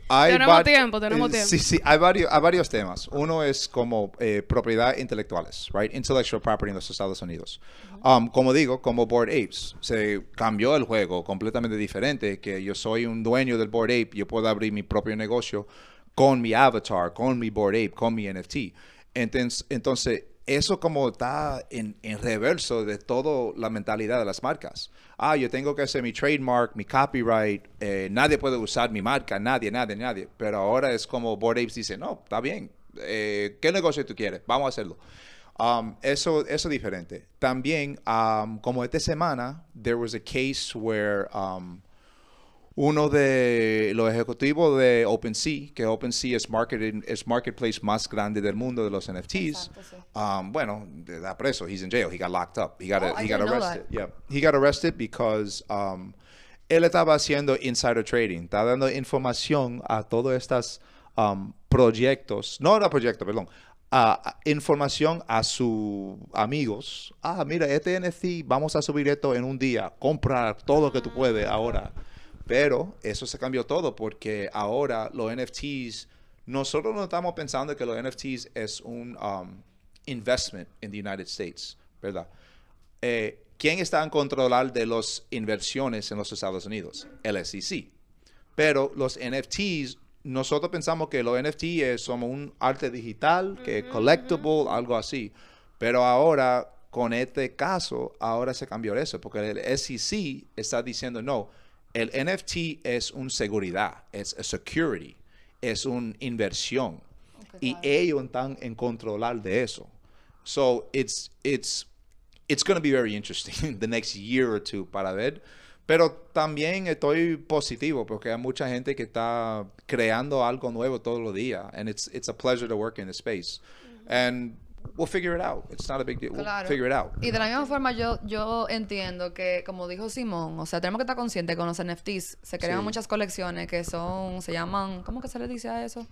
hay 0.07 0.31
Tenemos 0.31 0.63
tiempo, 0.63 0.99
tenemos 1.01 1.27
eh, 1.27 1.31
tiempo. 1.33 1.49
Sí, 1.49 1.59
sí, 1.59 1.77
hay 1.83 1.97
varios, 1.97 2.31
hay 2.31 2.39
varios 2.39 2.69
temas. 2.69 3.09
Uno 3.09 3.43
es 3.43 3.67
como 3.67 4.13
eh, 4.19 4.41
propiedad 4.47 4.95
intelectuales, 4.95 5.67
right? 5.73 5.93
Intellectual 5.93 6.41
property 6.41 6.69
en 6.69 6.75
los 6.75 6.89
Estados 6.89 7.21
Unidos. 7.21 7.59
Um, 8.01 8.29
como 8.29 8.53
digo, 8.53 8.81
como 8.81 9.05
Board 9.07 9.27
Apes, 9.27 9.75
se 9.81 10.23
cambió 10.35 10.77
el 10.77 10.83
juego 10.83 11.25
completamente 11.25 11.75
diferente, 11.75 12.39
que 12.39 12.63
yo 12.63 12.73
soy 12.75 13.05
un 13.05 13.21
dueño 13.23 13.57
del 13.57 13.67
Board 13.67 13.89
Ape, 13.91 14.11
yo 14.13 14.25
puedo 14.25 14.47
abrir 14.47 14.71
mi 14.71 14.83
propio 14.83 15.13
negocio 15.17 15.67
con 16.17 16.41
mi 16.41 16.51
avatar, 16.51 17.13
con 17.13 17.37
mi 17.37 17.51
Board 17.51 17.75
Ape, 17.75 17.91
con 17.91 18.15
mi 18.15 18.27
NFT. 18.27 18.73
Entonces, 19.13 19.67
entonces 19.69 20.23
eso 20.47 20.79
como 20.79 21.09
está 21.09 21.63
en, 21.69 21.95
en 22.01 22.17
reverso 22.17 22.83
de 22.83 22.97
toda 22.97 23.53
la 23.55 23.69
mentalidad 23.69 24.17
de 24.17 24.25
las 24.25 24.41
marcas. 24.41 24.89
Ah, 25.19 25.35
yo 25.35 25.47
tengo 25.47 25.75
que 25.75 25.83
hacer 25.83 26.01
mi 26.01 26.11
trademark, 26.11 26.75
mi 26.75 26.85
copyright, 26.85 27.67
eh, 27.79 28.07
nadie 28.09 28.39
puede 28.39 28.57
usar 28.57 28.89
mi 28.89 28.99
marca, 28.99 29.37
nadie, 29.37 29.69
nadie, 29.69 29.95
nadie. 29.95 30.27
Pero 30.37 30.57
ahora 30.57 30.91
es 30.91 31.05
como 31.05 31.37
Board 31.37 31.59
Apes 31.59 31.75
dice, 31.75 31.95
no, 31.99 32.21
está 32.23 32.41
bien, 32.41 32.71
eh, 32.99 33.59
¿qué 33.61 33.71
negocio 33.71 34.03
tú 34.03 34.15
quieres? 34.15 34.41
Vamos 34.47 34.65
a 34.65 34.69
hacerlo. 34.69 34.97
Um, 35.59 35.97
eso, 36.01 36.47
eso 36.47 36.67
es 36.67 36.71
diferente. 36.71 37.27
También, 37.37 37.99
um, 38.07 38.57
como 38.57 38.83
esta 38.83 38.99
semana, 38.99 39.65
there 39.79 39.97
was 39.97 40.15
a 40.15 40.19
case 40.19 40.75
where 40.75 41.27
um, 41.31 41.83
uno 42.79 43.09
de 43.09 43.91
los 43.95 44.09
ejecutivos 44.13 44.77
de 44.79 45.03
OpenSea, 45.07 45.73
que 45.73 45.85
OpenSea 45.87 46.37
es, 46.37 46.47
marketing, 46.47 47.01
es 47.07 47.25
marketplace 47.25 47.79
más 47.81 48.07
grande 48.07 48.39
del 48.39 48.53
mundo 48.55 48.83
de 48.83 48.91
los 48.91 49.11
NFTs, 49.11 49.35
Exacto, 49.75 49.81
sí. 49.89 49.95
um, 50.13 50.51
bueno, 50.51 50.87
está 51.07 51.35
preso. 51.35 51.67
He's 51.67 51.81
in 51.81 51.89
jail. 51.89 52.07
He 52.11 52.19
got 52.19 52.29
locked 52.29 52.57
up. 52.63 52.79
He 52.79 52.87
got, 52.87 53.01
Oh, 53.01 53.15
he 53.19 53.27
got 53.27 53.41
arrested. 53.41 53.85
Yeah. 53.89 54.09
He 54.29 54.39
got 54.39 54.53
arrested 54.53 54.95
because 54.95 55.63
um, 55.69 56.13
él 56.69 56.83
estaba 56.83 57.15
haciendo 57.15 57.57
insider 57.59 58.03
trading. 58.03 58.43
Está 58.43 58.63
dando 58.63 58.87
información 58.91 59.81
a 59.89 60.03
todos 60.03 60.33
estos 60.35 60.79
um, 61.17 61.53
proyectos. 61.69 62.59
No 62.61 62.75
era 62.77 62.89
proyecto, 62.91 63.25
perdón. 63.25 63.49
a- 63.89 64.21
a- 64.23 64.39
información 64.45 65.23
a 65.27 65.41
sus 65.43 66.15
amigos. 66.33 67.11
Ah, 67.23 67.43
mira, 67.43 67.65
este 67.67 67.99
NFT, 67.99 68.43
vamos 68.45 68.75
a 68.75 68.83
subir 68.83 69.07
esto 69.07 69.33
en 69.33 69.43
un 69.45 69.57
día. 69.57 69.91
Compra 69.97 70.55
todo 70.55 70.81
lo 70.87 70.91
que 70.91 71.01
tú 71.01 71.11
puedes 71.11 71.47
ahora. 71.47 71.91
Pero 72.47 72.95
eso 73.03 73.25
se 73.25 73.37
cambió 73.37 73.65
todo 73.65 73.95
porque 73.95 74.49
ahora 74.53 75.11
los 75.13 75.35
NFTs, 75.35 76.07
nosotros 76.45 76.95
no 76.95 77.03
estamos 77.03 77.33
pensando 77.33 77.75
que 77.75 77.85
los 77.85 78.01
NFTs 78.01 78.51
es 78.53 78.81
un 78.81 79.17
um, 79.17 79.61
investment 80.05 80.69
in 80.81 80.91
the 80.91 80.99
United 80.99 81.27
States, 81.27 81.77
¿verdad? 82.01 82.27
Eh, 83.01 83.43
¿Quién 83.57 83.79
está 83.79 84.03
en 84.03 84.09
controlar 84.09 84.71
de 84.71 84.85
las 84.85 85.25
inversiones 85.31 86.11
en 86.11 86.17
los 86.17 86.31
Estados 86.31 86.65
Unidos? 86.65 87.07
El 87.23 87.43
SEC. 87.43 87.89
Pero 88.55 88.91
los 88.95 89.19
NFTs, 89.19 89.97
nosotros 90.23 90.71
pensamos 90.71 91.09
que 91.09 91.23
los 91.23 91.41
NFTs 91.41 92.05
como 92.05 92.27
un 92.27 92.53
arte 92.59 92.89
digital, 92.89 93.59
que 93.63 93.79
es 93.79 93.85
collectible, 93.85 94.65
algo 94.69 94.95
así. 94.95 95.31
Pero 95.77 96.03
ahora, 96.03 96.71
con 96.91 97.13
este 97.13 97.55
caso, 97.55 98.15
ahora 98.19 98.53
se 98.53 98.67
cambió 98.67 98.95
eso, 98.95 99.19
porque 99.19 99.49
el 99.49 99.77
SEC 99.77 100.45
está 100.55 100.81
diciendo, 100.81 101.21
no, 101.21 101.49
el 101.97 102.11
NFT 102.13 102.85
es 102.85 103.11
una 103.11 103.29
seguridad, 103.31 104.03
es 104.11 104.35
a 104.37 104.43
security, 104.43 105.15
es 105.61 105.83
una 105.85 106.13
inversión. 106.19 107.01
Y 107.59 107.75
ellos 107.81 108.23
están 108.23 108.55
en 108.61 108.75
controlar 108.75 109.41
de 109.41 109.63
eso. 109.63 109.87
So, 110.43 110.89
it's, 110.93 111.31
it's, 111.43 111.87
it's 112.47 112.63
going 112.63 112.75
to 112.75 112.81
be 112.81 112.91
very 112.91 113.15
interesting 113.15 113.77
the 113.79 113.87
next 113.87 114.15
year 114.15 114.53
or 114.53 114.59
two 114.59 114.85
para 114.85 115.11
ver. 115.13 115.41
Pero 115.87 116.29
también 116.33 116.85
estoy 116.85 117.35
positivo 117.37 118.05
porque 118.05 118.29
hay 118.29 118.37
mucha 118.37 118.69
gente 118.69 118.95
que 118.95 119.03
está 119.03 119.65
creando 119.87 120.45
algo 120.45 120.71
nuevo 120.71 121.01
todos 121.01 121.19
los 121.19 121.33
días. 121.33 121.65
And 121.73 121.89
it's, 121.89 122.07
it's 122.13 122.29
a 122.29 122.33
pleasure 122.33 122.67
to 122.67 122.77
work 122.77 122.99
in 122.99 123.07
the 123.07 123.13
space. 123.13 123.59
And 124.05 124.55
we'll 124.95 125.07
figure 125.07 125.35
it 125.35 125.41
out. 125.41 125.65
It's 125.71 125.87
not 125.89 125.99
a 125.99 126.03
big 126.03 126.19
deal. 126.19 126.31
We'll 126.33 126.43
Claro. 126.43 126.67
figure 126.67 126.87
it 126.87 126.93
out. 126.93 127.11
Y 127.21 127.31
de 127.31 127.39
la 127.39 127.45
misma 127.47 127.65
forma 127.65 127.91
yo, 127.91 128.19
yo 128.23 128.67
entiendo 128.69 129.33
que, 129.33 129.63
como 129.65 129.87
dijo 129.87 130.09
Simón, 130.09 130.59
o 130.59 130.65
sea, 130.65 130.79
tenemos 130.81 130.99
que 130.99 131.03
estar 131.03 131.15
conscientes 131.15 131.55
que 131.55 131.57
con 131.57 131.67
los 131.67 131.79
NFTs 131.79 132.37
se 132.41 132.57
crean 132.59 132.79
Sí. 132.79 132.83
muchas 132.83 133.07
colecciones 133.07 133.67
que 133.67 133.83
son, 133.83 134.41
se 134.41 134.53
llaman, 134.53 135.03
¿cómo 135.03 135.21
que 135.21 135.27
se 135.27 135.39
le 135.39 135.47
dice 135.47 135.69
a 135.69 135.83
eso? 135.83 136.05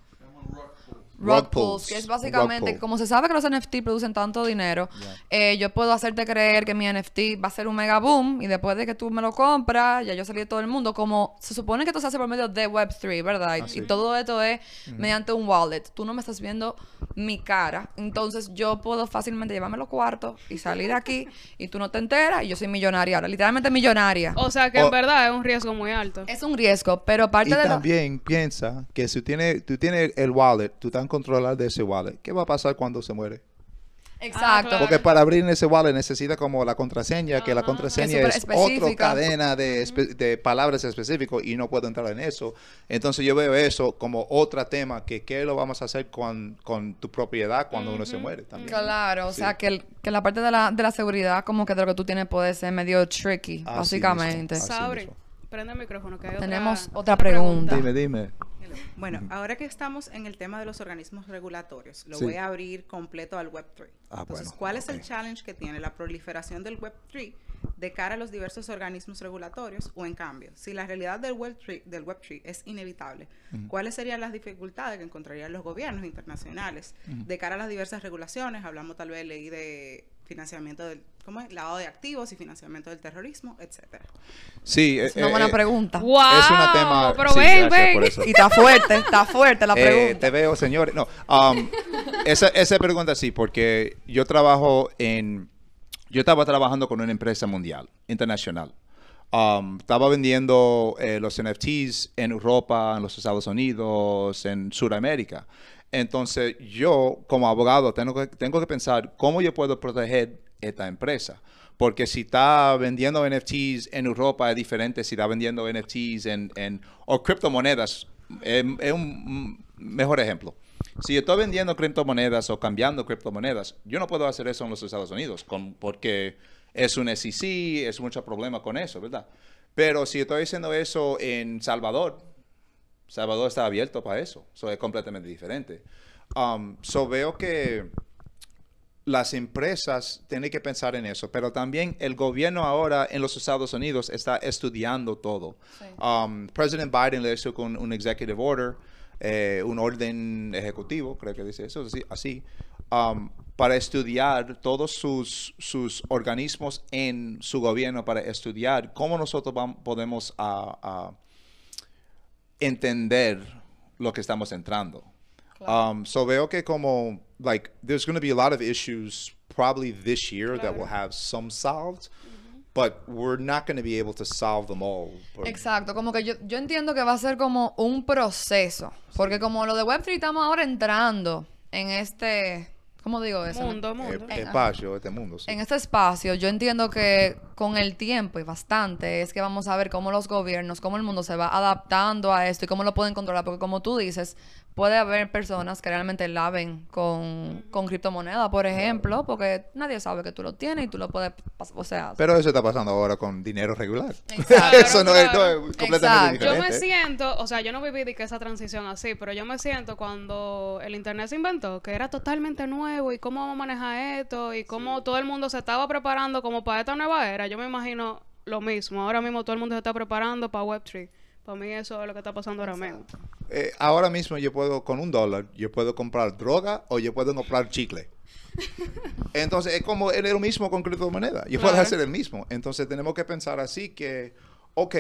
Rug 1.18 1.50
pulls. 1.50 1.88
que 1.88 1.98
es 1.98 2.08
básicamente, 2.08 2.78
como 2.80 2.98
se 2.98 3.08
sabe 3.08 3.28
que 3.28 3.34
los 3.34 3.44
NFT 3.50 3.82
producen 3.84 4.14
tanto 4.14 4.46
dinero, 4.46 4.90
eh, 5.30 5.58
yo 5.58 5.70
puedo 5.70 5.92
hacerte 5.94 6.26
creer 6.26 6.66
que 6.66 6.74
mi 6.74 6.86
NFT 6.92 7.42
va 7.44 7.48
a 7.48 7.52
ser 7.52 7.68
un 7.68 7.76
mega 7.76 8.00
boom 8.00 8.42
y 8.42 8.48
después 8.48 8.76
de 8.78 8.86
que 8.86 8.96
tú 8.96 9.10
me 9.10 9.22
lo 9.22 9.32
compras, 9.32 10.06
ya 10.06 10.14
yo 10.14 10.26
salí 10.26 10.40
de 10.40 10.46
todo 10.46 10.60
el 10.60 10.68
mundo, 10.68 10.94
como 10.94 11.36
se 11.40 11.54
supone 11.54 11.84
que 11.84 11.90
esto 11.90 12.00
se 12.02 12.08
hace 12.08 12.18
por 12.18 12.28
medio 12.28 12.48
de 12.48 12.70
Web3, 12.70 13.24
¿verdad? 13.24 13.58
Y- 13.74 13.82
todo 13.82 14.16
esto 14.16 14.42
es 14.42 14.60
mediante 14.98 15.32
un 15.32 15.48
wallet. 15.48 15.84
Tú 15.94 16.06
no 16.06 16.14
me 16.14 16.20
estás 16.20 16.42
viendo 16.42 16.76
mi 17.16 17.40
cara, 17.40 17.90
entonces 17.98 18.52
yo 18.54 18.82
puedo 18.82 19.06
fácilmente 19.08 19.54
llevarme 19.54 19.78
los 19.78 19.88
cuartos 19.88 20.40
y 20.50 20.58
salir 20.58 20.88
de 20.88 20.94
aquí 20.94 21.28
y 21.58 21.68
tú 21.68 21.80
no 21.80 21.92
te 21.92 21.98
enteras 22.00 22.44
y 22.44 22.48
yo 22.48 22.56
soy 22.56 22.68
millonaria 22.68 23.18
ahora, 23.18 23.28
literalmente 23.28 23.70
millonaria. 23.72 24.34
O 24.38 24.50
sea 24.52 24.72
que 24.72 24.82
O- 24.82 24.86
en 24.86 24.92
verdad 24.92 25.28
es 25.28 25.32
un 25.34 25.44
riesgo 25.44 25.74
muy 25.74 25.92
alto. 25.92 26.24
Es 26.28 26.42
un 26.44 26.58
riesgo, 26.58 27.04
pero 27.06 27.30
parte 27.32 27.52
Y 27.52 27.54
de 27.54 27.64
también 27.64 28.20
piensa 28.20 28.86
que 28.94 29.08
si 29.08 29.22
tiene, 29.22 29.62
tú 29.62 29.78
tienes 29.78 30.12
el 30.18 30.32
wallet, 30.32 30.70
tú 30.80 30.88
estás 30.88 31.05
controlar 31.08 31.58
de 31.58 31.68
ese 31.68 31.84
wallet, 31.84 32.18
¿qué 32.22 32.32
va 32.32 32.44
a 32.44 32.46
pasar 32.46 32.76
cuando 32.76 33.02
se 33.02 33.14
muere? 33.14 33.42
Exacto. 34.22 34.70
claro. 34.70 34.86
Porque 34.86 34.98
para 34.98 35.20
abrir 35.20 35.48
ese 35.50 35.66
wallet 35.66 35.92
necesita 35.94 36.38
como 36.38 36.64
la 36.64 36.76
contraseña, 36.76 37.44
que 37.44 37.54
la 37.54 37.64
contraseña 37.64 38.20
Es 38.22 38.46
otra 38.48 38.96
cadena 38.96 39.56
de, 39.58 39.84
espe- 39.86 40.16
de 40.16 40.38
palabras 40.38 40.84
específicas 40.86 41.40
y 41.44 41.58
no 41.58 41.70
puedo 41.70 41.88
entrar 41.88 42.08
en 42.10 42.22
eso. 42.22 42.54
Entonces 42.88 43.26
yo 43.26 43.36
veo 43.36 43.54
eso 43.54 43.98
como 43.98 44.26
otro 44.30 44.66
tema 44.68 45.06
que 45.06 45.24
qué 45.24 45.44
lo 45.44 45.56
vamos 45.56 45.82
a 45.82 45.86
hacer 45.86 46.08
con, 46.08 46.58
con 46.64 46.96
tu 46.96 47.12
propiedad 47.12 47.68
cuando 47.70 47.94
uno 47.94 48.06
se 48.06 48.18
muere 48.18 48.44
también. 48.44 48.70
Claro, 48.70 49.28
o 49.28 49.32
Sí. 49.34 49.42
sea, 49.42 49.56
que, 49.58 49.68
el- 49.68 49.84
que 50.02 50.12
la 50.12 50.24
parte 50.24 50.40
de 50.40 50.50
la, 50.50 50.72
de 50.72 50.82
la 50.82 50.92
seguridad, 50.92 51.44
como 51.44 51.66
que 51.66 51.76
de 51.76 51.82
lo 51.82 51.88
que 51.88 51.96
tú 51.96 52.06
tienes 52.06 52.26
puede 52.28 52.54
ser 52.54 52.72
medio 52.72 53.08
tricky, 53.10 53.64
Así 53.68 53.78
básicamente. 54.00 54.56
mismo. 54.56 54.74
Así 54.74 54.82
Sabri, 54.82 55.02
mismo. 55.02 55.16
Prende 55.50 55.74
el 55.74 55.80
micrófono 55.80 56.20
que 56.20 56.28
hay 56.28 56.38
Tenemos 56.38 56.88
otra, 56.88 57.00
otra 57.00 57.18
pregunta. 57.18 57.76
Dime, 57.76 57.94
dime. 57.94 58.32
Bueno, 58.98 59.22
ahora 59.30 59.56
que 59.56 59.66
estamos 59.66 60.08
en 60.10 60.26
el 60.26 60.38
tema 60.38 60.60
de 60.60 60.66
los 60.66 60.82
organismos 60.82 61.28
regulatorios, 61.28 62.06
lo 62.08 62.18
Sí. 62.18 62.26
voy 62.26 62.36
a 62.36 62.46
abrir 62.48 62.86
completo 62.86 63.38
al 63.38 63.52
Web3. 63.52 63.88
Ah, 64.10 64.22
Entonces, 64.22 64.48
bueno, 64.48 64.58
¿cuál 64.58 64.78
es 64.78 64.90
el 64.90 65.02
challenge 65.02 65.44
que 65.44 65.54
tiene 65.54 65.80
la 65.80 65.94
proliferación 65.94 66.64
del 66.64 66.80
Web3 66.80 67.36
de 67.78 67.94
cara 67.94 68.16
a 68.16 68.18
los 68.18 68.32
diversos 68.32 68.68
organismos 68.70 69.22
regulatorios? 69.22 69.92
O 69.96 70.06
en 70.06 70.14
cambio, 70.16 70.52
si 70.56 70.74
la 70.74 70.86
realidad 70.88 71.20
del 71.20 71.36
Web3, 71.36 71.84
del 71.86 72.06
Web3 72.06 72.42
es 72.44 72.64
inevitable, 72.66 73.28
¿cuáles 73.68 73.96
serían 73.96 74.20
las 74.20 74.34
dificultades 74.34 74.98
que 74.98 75.04
encontrarían 75.06 75.54
los 75.54 75.64
gobiernos 75.64 76.04
internacionales 76.04 76.96
de 77.06 77.38
cara 77.38 77.56
a 77.56 77.58
las 77.60 77.70
diversas 77.70 78.04
regulaciones? 78.04 78.66
Hablamos 78.66 78.98
tal 78.98 79.10
vez 79.10 79.26
leí 79.26 79.50
de 79.50 80.06
financiamiento 80.26 80.86
del 80.88 81.02
¿cómo 81.24 81.42
es? 81.42 81.52
lavado 81.52 81.78
de 81.78 81.88
activos 81.88 82.32
y 82.32 82.36
financiamiento 82.36 82.90
del 82.90 83.00
terrorismo, 83.00 83.58
etcétera. 83.60 84.06
Sí, 84.64 85.00
Es 85.00 85.16
eh, 85.16 85.20
una 85.20 85.30
buena 85.30 85.46
eh, 85.48 85.52
pregunta. 85.52 86.00
¡Wow! 86.00 86.40
Es 86.40 86.50
un 86.50 86.74
tema. 86.74 87.14
Pero 87.16 87.30
sí, 87.34 87.40
ven, 87.40 87.60
gracias 87.62 87.72
ven. 87.86 87.94
por 87.94 88.04
eso. 88.04 88.24
Y 88.26 88.30
está 88.30 88.50
fuerte, 88.50 88.96
está 88.98 89.26
fuerte 89.26 89.68
la 89.68 89.74
Eh, 89.76 89.86
pregunta. 89.86 90.20
te 90.20 90.30
veo, 90.32 90.56
señores. 90.56 90.94
No, 90.94 91.08
um, 91.28 91.70
esa, 92.26 92.48
esa 92.50 92.78
pregunta 92.78 93.16
sí, 93.16 93.32
porque 93.32 93.98
yo 94.08 94.26
trabajo 94.26 94.90
en. 94.98 95.50
Yo 96.10 96.20
estaba 96.22 96.46
trabajando 96.46 96.88
con 96.88 97.02
una 97.02 97.12
empresa 97.12 97.48
mundial, 97.48 97.90
internacional. 98.08 98.74
Um, 99.32 99.78
estaba 99.80 100.08
vendiendo 100.08 100.96
eh, 101.00 101.20
los 101.20 101.42
NFTs 101.42 102.14
en 102.16 102.32
Europa, 102.32 102.94
en 102.96 103.04
los 103.04 103.18
Estados 103.18 103.48
Unidos, 103.48 104.46
en 104.46 104.72
Sudamérica. 104.72 105.46
Entonces, 105.92 106.56
yo, 106.60 107.24
como 107.28 107.48
abogado, 107.48 107.94
tengo 107.94 108.14
que, 108.14 108.28
tengo 108.28 108.60
que 108.60 108.68
pensar 108.68 109.14
cómo 109.18 109.42
yo 109.42 109.54
puedo 109.54 109.80
proteger 109.80 110.42
esta 110.62 110.88
empresa. 110.88 111.42
Porque 111.78 112.08
si 112.08 112.22
está 112.22 112.76
vendiendo 112.78 113.28
NFTs 113.30 113.90
en 113.92 114.06
Europa 114.06 114.50
es 114.50 114.56
diferente 114.56 115.04
si 115.04 115.16
está 115.16 115.28
vendiendo 115.28 115.68
NFTs 115.72 116.26
en, 116.26 116.52
en 116.56 116.82
o 117.06 117.22
criptomonedas. 117.22 118.08
Es, 118.42 118.64
un 118.94 119.64
mejor 119.78 120.20
ejemplo. 120.20 120.56
Si 121.06 121.18
estoy 121.18 121.38
vendiendo 121.38 121.76
criptomonedas 121.76 122.50
o 122.50 122.60
cambiando 122.60 123.06
criptomonedas, 123.06 123.76
yo 123.84 124.00
no 124.00 124.08
puedo 124.08 124.26
hacer 124.26 124.48
eso 124.48 124.64
en 124.64 124.70
los 124.70 124.82
Estados 124.84 125.12
Unidos 125.12 125.44
con- 125.44 125.74
porque 125.74 126.38
es 126.74 126.96
un 126.98 127.10
SEC, 127.10 127.88
es 127.88 128.00
mucho 128.00 128.24
problema 128.24 128.62
con 128.62 128.78
eso, 128.78 129.02
¿verdad? 129.02 129.28
Pero 129.76 130.06
si 130.06 130.22
estoy 130.22 130.44
haciendo 130.44 130.74
eso 130.74 131.18
en 131.20 131.62
Salvador, 131.62 132.18
Salvador 133.08 133.48
está 133.48 133.66
abierto 133.66 134.04
para 134.04 134.20
eso. 134.20 134.46
Eso 134.54 134.70
es 134.72 134.78
completamente 134.78 135.28
diferente. 135.28 135.84
Um, 136.36 136.76
so 136.82 137.08
veo 137.08 137.38
que 137.38 137.86
las 139.06 139.36
empresas 139.36 140.24
tienen 140.28 140.50
que 140.50 140.60
pensar 140.60 140.96
en 140.96 141.06
eso, 141.06 141.32
pero 141.32 141.52
también 141.52 141.96
el 142.00 142.16
gobierno 142.16 142.64
ahora 142.64 143.08
en 143.10 143.22
los 143.22 143.38
Estados 143.38 143.72
Unidos 143.74 144.10
está 144.10 144.38
estudiando 144.38 145.16
todo. 145.18 145.58
Um, 146.02 146.48
President 146.48 146.92
Biden 146.92 147.22
le 147.22 147.34
hizo 147.34 147.54
con 147.54 147.78
un 147.78 147.94
executive 147.94 148.36
order, 148.42 148.76
eh, 149.20 149.62
un 149.64 149.78
orden 149.78 150.54
ejecutivo, 150.56 151.18
creo 151.18 151.36
que 151.36 151.44
dice 151.44 151.66
eso, 151.66 151.82
así, 151.82 152.04
así, 152.10 152.44
um, 152.92 153.30
para 153.56 153.76
estudiar 153.76 154.60
todos 154.60 154.92
sus, 154.96 155.54
sus 155.60 156.02
organismos 156.10 156.84
en 156.92 157.38
su 157.42 157.62
gobierno, 157.62 158.04
para 158.04 158.22
estudiar 158.22 158.92
cómo 158.94 159.18
nosotros 159.20 159.54
vam- 159.54 159.78
podemos 159.84 160.34
a- 160.38 160.80
a 160.82 161.12
entender 162.60 163.42
lo 164.00 164.12
que 164.12 164.22
estamos 164.22 164.52
entrando. 164.52 165.04
Um, 165.62 166.06
so 166.06 166.26
veo 166.26 166.48
que 166.48 166.64
como, 166.64 167.20
like, 167.40 167.72
there's 167.82 168.06
going 168.06 168.16
to 168.16 168.22
be 168.22 168.30
a 168.30 168.36
lot 168.36 168.54
of 168.54 168.62
issues 168.62 169.32
probably 169.50 169.92
this 169.92 170.32
year 170.32 170.58
that 170.58 170.78
will 170.78 170.86
have 170.86 171.14
some 171.14 171.50
solved, 171.50 172.10
but 172.74 173.04
we're 173.08 173.38
not 173.38 173.66
going 173.66 173.78
to 173.78 173.84
be 173.84 173.98
able 173.98 174.14
to 174.14 174.26
solve 174.26 174.68
them 174.68 174.84
all. 174.84 175.14
Exacto, 175.46 175.94
como 175.94 176.12
que 176.12 176.24
yo, 176.24 176.36
yo 176.46 176.58
entiendo 176.58 176.94
que 176.94 177.04
va 177.04 177.14
a 177.14 177.18
ser 177.18 177.38
como 177.38 177.74
un 177.78 178.06
proceso, 178.06 178.92
porque 179.16 179.40
como 179.40 179.66
lo 179.66 179.76
de 179.76 179.84
Web3 179.84 180.16
estamos 180.16 180.46
ahora 180.46 180.64
entrando 180.64 181.48
en 181.72 181.90
este, 181.90 182.68
¿cómo 183.06 183.22
digo 183.22 183.46
eso? 183.46 183.62
Mundo, 183.62 183.92
eh, 183.92 183.94
mundo. 183.94 184.26
espacio, 184.30 184.96
este 184.96 185.12
mundo. 185.12 185.38
sí. 185.38 185.52
En 185.52 185.60
este 185.60 185.76
espacio, 185.76 186.34
yo 186.34 186.48
entiendo 186.48 186.90
que 186.90 187.38
con 187.54 187.78
el 187.78 187.98
tiempo 187.98 188.40
y 188.40 188.44
bastante 188.44 189.22
es 189.22 189.32
que 189.32 189.42
vamos 189.42 189.68
a 189.68 189.78
ver 189.78 189.92
cómo 189.92 190.12
los 190.12 190.28
gobiernos, 190.28 190.82
cómo 190.82 190.98
el 190.98 191.04
mundo 191.04 191.22
se 191.22 191.36
va 191.36 191.56
adaptando 191.56 192.34
a 192.34 192.48
esto 192.48 192.66
y 192.66 192.68
cómo 192.68 192.84
lo 192.84 192.96
pueden 192.96 193.14
controlar, 193.14 193.46
porque 193.46 193.60
como 193.60 193.84
tú 193.84 193.98
dices, 193.98 194.38
puede 194.76 194.98
haber 194.98 195.32
personas 195.32 195.82
que 195.82 195.90
realmente 195.90 196.28
laven 196.28 196.86
con, 196.92 197.64
con 197.72 197.88
criptomonedas, 197.88 198.50
por 198.50 198.66
ejemplo, 198.66 199.26
porque 199.26 199.68
nadie 199.74 200.02
sabe 200.02 200.22
que 200.22 200.34
tú 200.34 200.44
lo 200.44 200.54
tienes 200.54 200.86
y 200.86 200.88
tú 200.90 200.98
lo 200.98 201.08
puedes, 201.08 201.32
o 201.74 201.84
sea, 201.86 202.14
Pero 202.18 202.36
eso 202.38 202.50
está 202.50 202.62
pasando 202.62 202.92
ahora 202.92 203.16
con 203.16 203.42
dinero 203.42 203.74
regular. 203.74 204.14
Exacto. 204.30 204.78
eso 204.78 205.04
no, 205.04 205.16
es, 205.16 205.34
no 205.34 205.46
es 205.46 205.78
completamente 205.78 205.96
Exacto. 205.96 206.46
Yo 206.46 206.52
diferente. 206.52 206.74
me 206.74 206.74
siento, 206.74 207.38
o 207.38 207.48
sea, 207.48 207.62
yo 207.62 207.72
no 207.72 207.82
viví 207.82 208.04
de 208.04 208.14
que 208.14 208.24
esa 208.24 208.38
transición 208.38 208.86
así, 208.86 209.16
pero 209.16 209.32
yo 209.32 209.46
me 209.46 209.58
siento 209.58 209.96
cuando 209.96 210.82
el 210.84 210.94
internet 210.94 211.30
se 211.30 211.38
inventó, 211.38 211.82
que 211.82 211.94
era 211.94 212.10
totalmente 212.10 212.68
nuevo 212.68 213.14
y 213.14 213.18
cómo 213.20 213.40
vamos 213.40 213.54
a 213.54 213.58
manejar 213.58 214.20
esto 214.20 214.54
y 214.54 214.66
cómo 214.66 215.04
todo 215.04 215.18
el 215.18 215.24
mundo 215.24 215.50
se 215.50 215.58
estaba 215.58 215.88
preparando 215.88 216.42
como 216.42 216.66
para 216.66 216.82
esta 216.82 216.96
nueva 216.96 217.30
era. 217.30 217.48
Yo 217.48 217.58
me 217.58 217.66
imagino 217.66 218.22
lo 218.44 218.60
mismo. 218.60 219.04
Ahora 219.04 219.22
mismo 219.22 219.46
todo 219.46 219.54
el 219.54 219.60
mundo 219.60 219.76
se 219.76 219.78
está 219.78 219.94
preparando 219.94 220.52
para 220.52 220.66
Web3. 220.66 221.10
Para 221.46 221.60
mí 221.60 221.72
eso 221.72 222.02
es 222.02 222.08
lo 222.08 222.14
que 222.14 222.20
está 222.20 222.34
pasando 222.34 222.64
ahora 222.64 222.76
mismo. 222.76 223.06
Eh, 223.50 223.72
ahora 223.78 224.10
mismo 224.10 224.38
yo 224.40 224.52
puedo, 224.52 224.84
con 224.84 225.00
un 225.00 225.12
dólar, 225.12 225.46
yo 225.54 225.72
puedo 225.72 225.94
comprar 225.94 226.38
droga 226.38 226.86
o 226.90 226.98
yo 226.98 227.14
puedo 227.14 227.36
comprar 227.36 227.70
chicle. 227.70 228.10
Entonces 229.34 229.76
es 229.76 229.84
como 229.84 230.12
es 230.12 230.24
lo 230.24 230.40
mismo 230.40 230.72
con 230.72 230.82
criptomonedas. 230.82 231.46
Yo 231.48 231.62
puedo 231.62 231.76
hacer 231.78 232.00
el 232.00 232.08
mismo. 232.10 232.48
Entonces 232.50 232.88
tenemos 232.90 233.14
que 233.14 233.24
pensar 233.26 233.60
así 233.60 233.90
que, 233.90 234.34
ok, 234.74 234.96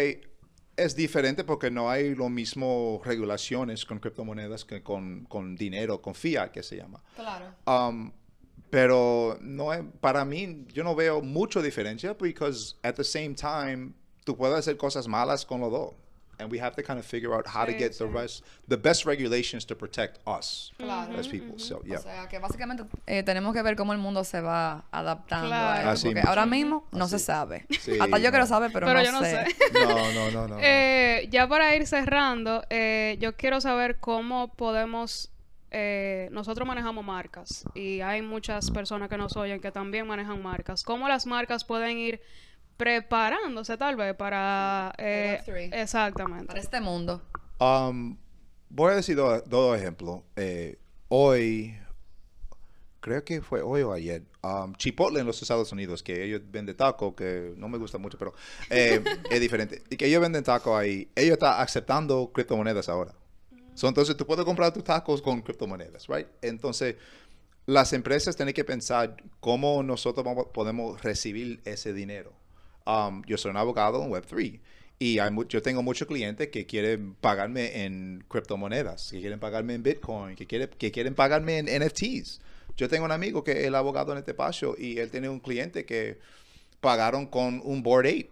es 0.77 0.95
diferente 0.95 1.43
porque 1.43 1.71
no 1.71 1.89
hay 1.89 2.13
lo 2.13 2.29
mismo 2.29 3.01
regulaciones 3.03 3.83
con 3.83 3.99
criptomonedas 3.99 4.65
que 4.65 4.83
con, 4.83 5.25
con 5.25 5.55
dinero, 5.55 6.01
con 6.01 6.13
fiat, 6.13 6.51
que 6.51 6.61
se 6.61 6.77
llama. 6.77 7.01
Claro. 7.15 7.55
Um, 7.65 8.11
pero 8.69 9.39
no 9.41 9.73
es, 9.73 9.83
para 9.99 10.25
mí, 10.25 10.65
yo 10.73 10.83
no 10.83 10.93
veo 10.93 11.21
mucha 11.21 11.61
diferencia 11.61 12.13
because 12.13 12.75
at 12.83 12.93
the 12.95 13.03
same 13.03 13.33
time, 13.33 13.93
tú 14.25 14.37
puedes 14.37 14.57
hacer 14.57 14.77
cosas 14.77 15.07
malas 15.07 15.43
con 15.43 15.61
los 15.61 15.71
dos. 15.71 15.93
And 16.39 16.51
we 16.51 16.59
have 16.59 16.75
to 16.75 16.83
kind 16.83 16.99
of 16.99 17.05
figure 17.05 17.33
out 17.33 17.45
how 17.47 17.65
to 17.65 17.71
Sí, 17.71 17.77
get 17.77 17.91
the 17.97 18.05
sí. 18.05 18.13
rest, 18.13 18.43
the 18.67 18.75
best 18.77 19.05
regulations 19.05 19.65
to 19.65 19.75
protect 19.75 20.19
us 20.27 20.71
Claro. 20.77 21.17
as 21.17 21.27
people. 21.27 21.57
So, 21.57 21.81
yeah. 21.85 21.97
O 21.99 22.01
sea, 22.01 22.27
que 22.27 22.39
básicamente 22.39 22.83
eh, 23.07 23.23
tenemos 23.23 23.53
que 23.53 23.61
ver 23.61 23.75
cómo 23.75 23.93
el 23.93 23.99
mundo 23.99 24.23
se 24.23 24.41
va 24.41 24.85
adaptando 24.91 25.47
Claro. 25.47 25.77
a 25.77 25.81
eso, 25.81 25.89
Así 25.91 26.03
porque 26.07 26.15
mismo. 26.15 26.29
ahora 26.29 26.45
mismo 26.45 26.87
no 26.91 27.05
Así. 27.05 27.19
se 27.19 27.25
sabe. 27.25 27.65
Sí, 27.79 27.97
Hasta 27.99 28.17
yo 28.17 28.25
no. 28.25 28.29
quiero 28.31 28.45
saber, 28.47 28.71
pero, 28.73 28.85
Pero 28.87 28.99
no, 28.99 29.05
yo 29.05 29.11
no 29.11 29.21
sé. 29.21 29.45
no, 29.73 30.13
no, 30.13 30.31
no, 30.31 30.47
no. 30.49 30.57
Eh, 30.61 31.27
ya 31.31 31.47
para 31.47 31.75
ir 31.75 31.87
cerrando, 31.87 32.63
eh, 32.69 33.17
yo 33.19 33.35
quiero 33.35 33.61
saber 33.61 33.97
cómo 33.99 34.53
podemos... 34.55 35.31
eh, 35.71 36.29
nosotros 36.31 36.65
manejamos 36.67 37.03
marcas 37.03 37.65
y 37.73 37.99
hay 38.01 38.21
muchas 38.21 38.71
personas 38.71 39.09
que 39.09 39.17
nos 39.17 39.35
oyen 39.35 39.59
que 39.59 39.71
también 39.71 40.07
manejan 40.07 40.41
marcas. 40.41 40.83
¿Cómo 40.83 41.07
las 41.09 41.25
marcas 41.25 41.63
pueden 41.65 41.97
ir 41.97 42.21
preparándose 42.77 43.77
tal 43.77 43.95
vez 43.95 44.15
para... 44.15 44.93
eh, 44.97 45.41
Web3. 45.45 45.73
exactamente. 45.73 46.47
Para 46.47 46.59
este 46.59 46.81
mundo. 46.81 47.21
Um, 47.59 48.17
voy 48.69 48.91
a 48.93 48.95
decir 48.95 49.15
dos, 49.15 49.43
dos 49.47 49.77
ejemplos. 49.77 50.21
Eh, 50.35 50.77
hoy, 51.07 51.77
creo 52.99 53.23
que 53.23 53.41
fue 53.41 53.61
hoy 53.61 53.81
o 53.83 53.93
ayer, 53.93 54.23
um, 54.43 54.73
Chipotle 54.75 55.19
en 55.19 55.25
los 55.27 55.41
Estados 55.41 55.71
Unidos, 55.71 56.01
que 56.03 56.23
ellos 56.23 56.41
venden 56.49 56.75
taco, 56.75 57.15
que 57.15 57.53
no 57.57 57.69
me 57.69 57.77
gusta 57.77 57.97
mucho, 57.97 58.17
pero 58.17 58.33
eh, 58.69 59.03
es 59.29 59.39
diferente. 59.39 59.83
Y 59.89 59.97
que 59.97 60.07
ellos 60.07 60.21
venden 60.21 60.43
taco 60.43 60.75
ahí, 60.75 61.09
ellos 61.15 61.33
están 61.33 61.61
aceptando 61.61 62.31
criptomonedas 62.33 62.89
ahora. 62.89 63.13
So, 63.73 63.87
entonces 63.89 64.15
tú 64.15 64.25
puedes 64.25 64.45
comprar 64.45 64.71
tus 64.73 64.83
tacos 64.85 65.21
con 65.21 65.41
criptomonedas, 65.41 66.07
right? 66.07 66.27
Entonces, 66.41 66.95
las 67.65 67.91
empresas 67.93 68.35
tienen 68.35 68.53
que 68.53 68.63
pensar 68.63 69.17
cómo 69.39 69.83
nosotros 69.83 70.23
vamos- 70.25 70.47
podemos 70.53 71.01
recibir 71.03 71.61
ese 71.65 71.91
dinero. 71.93 72.31
Um, 72.85 73.23
yo 73.25 73.37
soy 73.37 73.51
un 73.51 73.57
abogado 73.57 74.03
en 74.03 74.09
Web3 74.11 74.59
y 74.99 75.19
hay 75.19 75.31
yo 75.49 75.61
tengo 75.61 75.81
muchos 75.83 76.07
clientes 76.07 76.49
que 76.49 76.65
quieren 76.67 77.15
pagarme 77.15 77.83
en 77.83 78.23
criptomonedas, 78.29 79.09
que 79.11 79.19
quieren 79.21 79.39
pagarme 79.39 79.73
en 79.73 79.83
Bitcoin, 79.83 80.35
que, 80.35 80.45
quiere- 80.47 80.69
que 80.69 80.91
quieren 80.91 81.15
pagarme 81.15 81.57
en 81.57 81.67
NFTs. 81.67 82.41
Yo 82.77 82.87
tengo 82.89 83.05
un 83.05 83.11
amigo 83.11 83.43
que 83.43 83.65
es 83.65 83.73
abogado 83.73 84.11
en 84.11 84.19
este 84.19 84.31
espacio 84.31 84.75
y 84.77 84.99
él 84.99 85.09
tiene 85.09 85.29
un 85.29 85.39
cliente 85.39 85.85
que 85.85 86.19
pagaron 86.81 87.27
con 87.27 87.61
un 87.63 87.83
Board 87.83 88.07
Ape. 88.07 88.31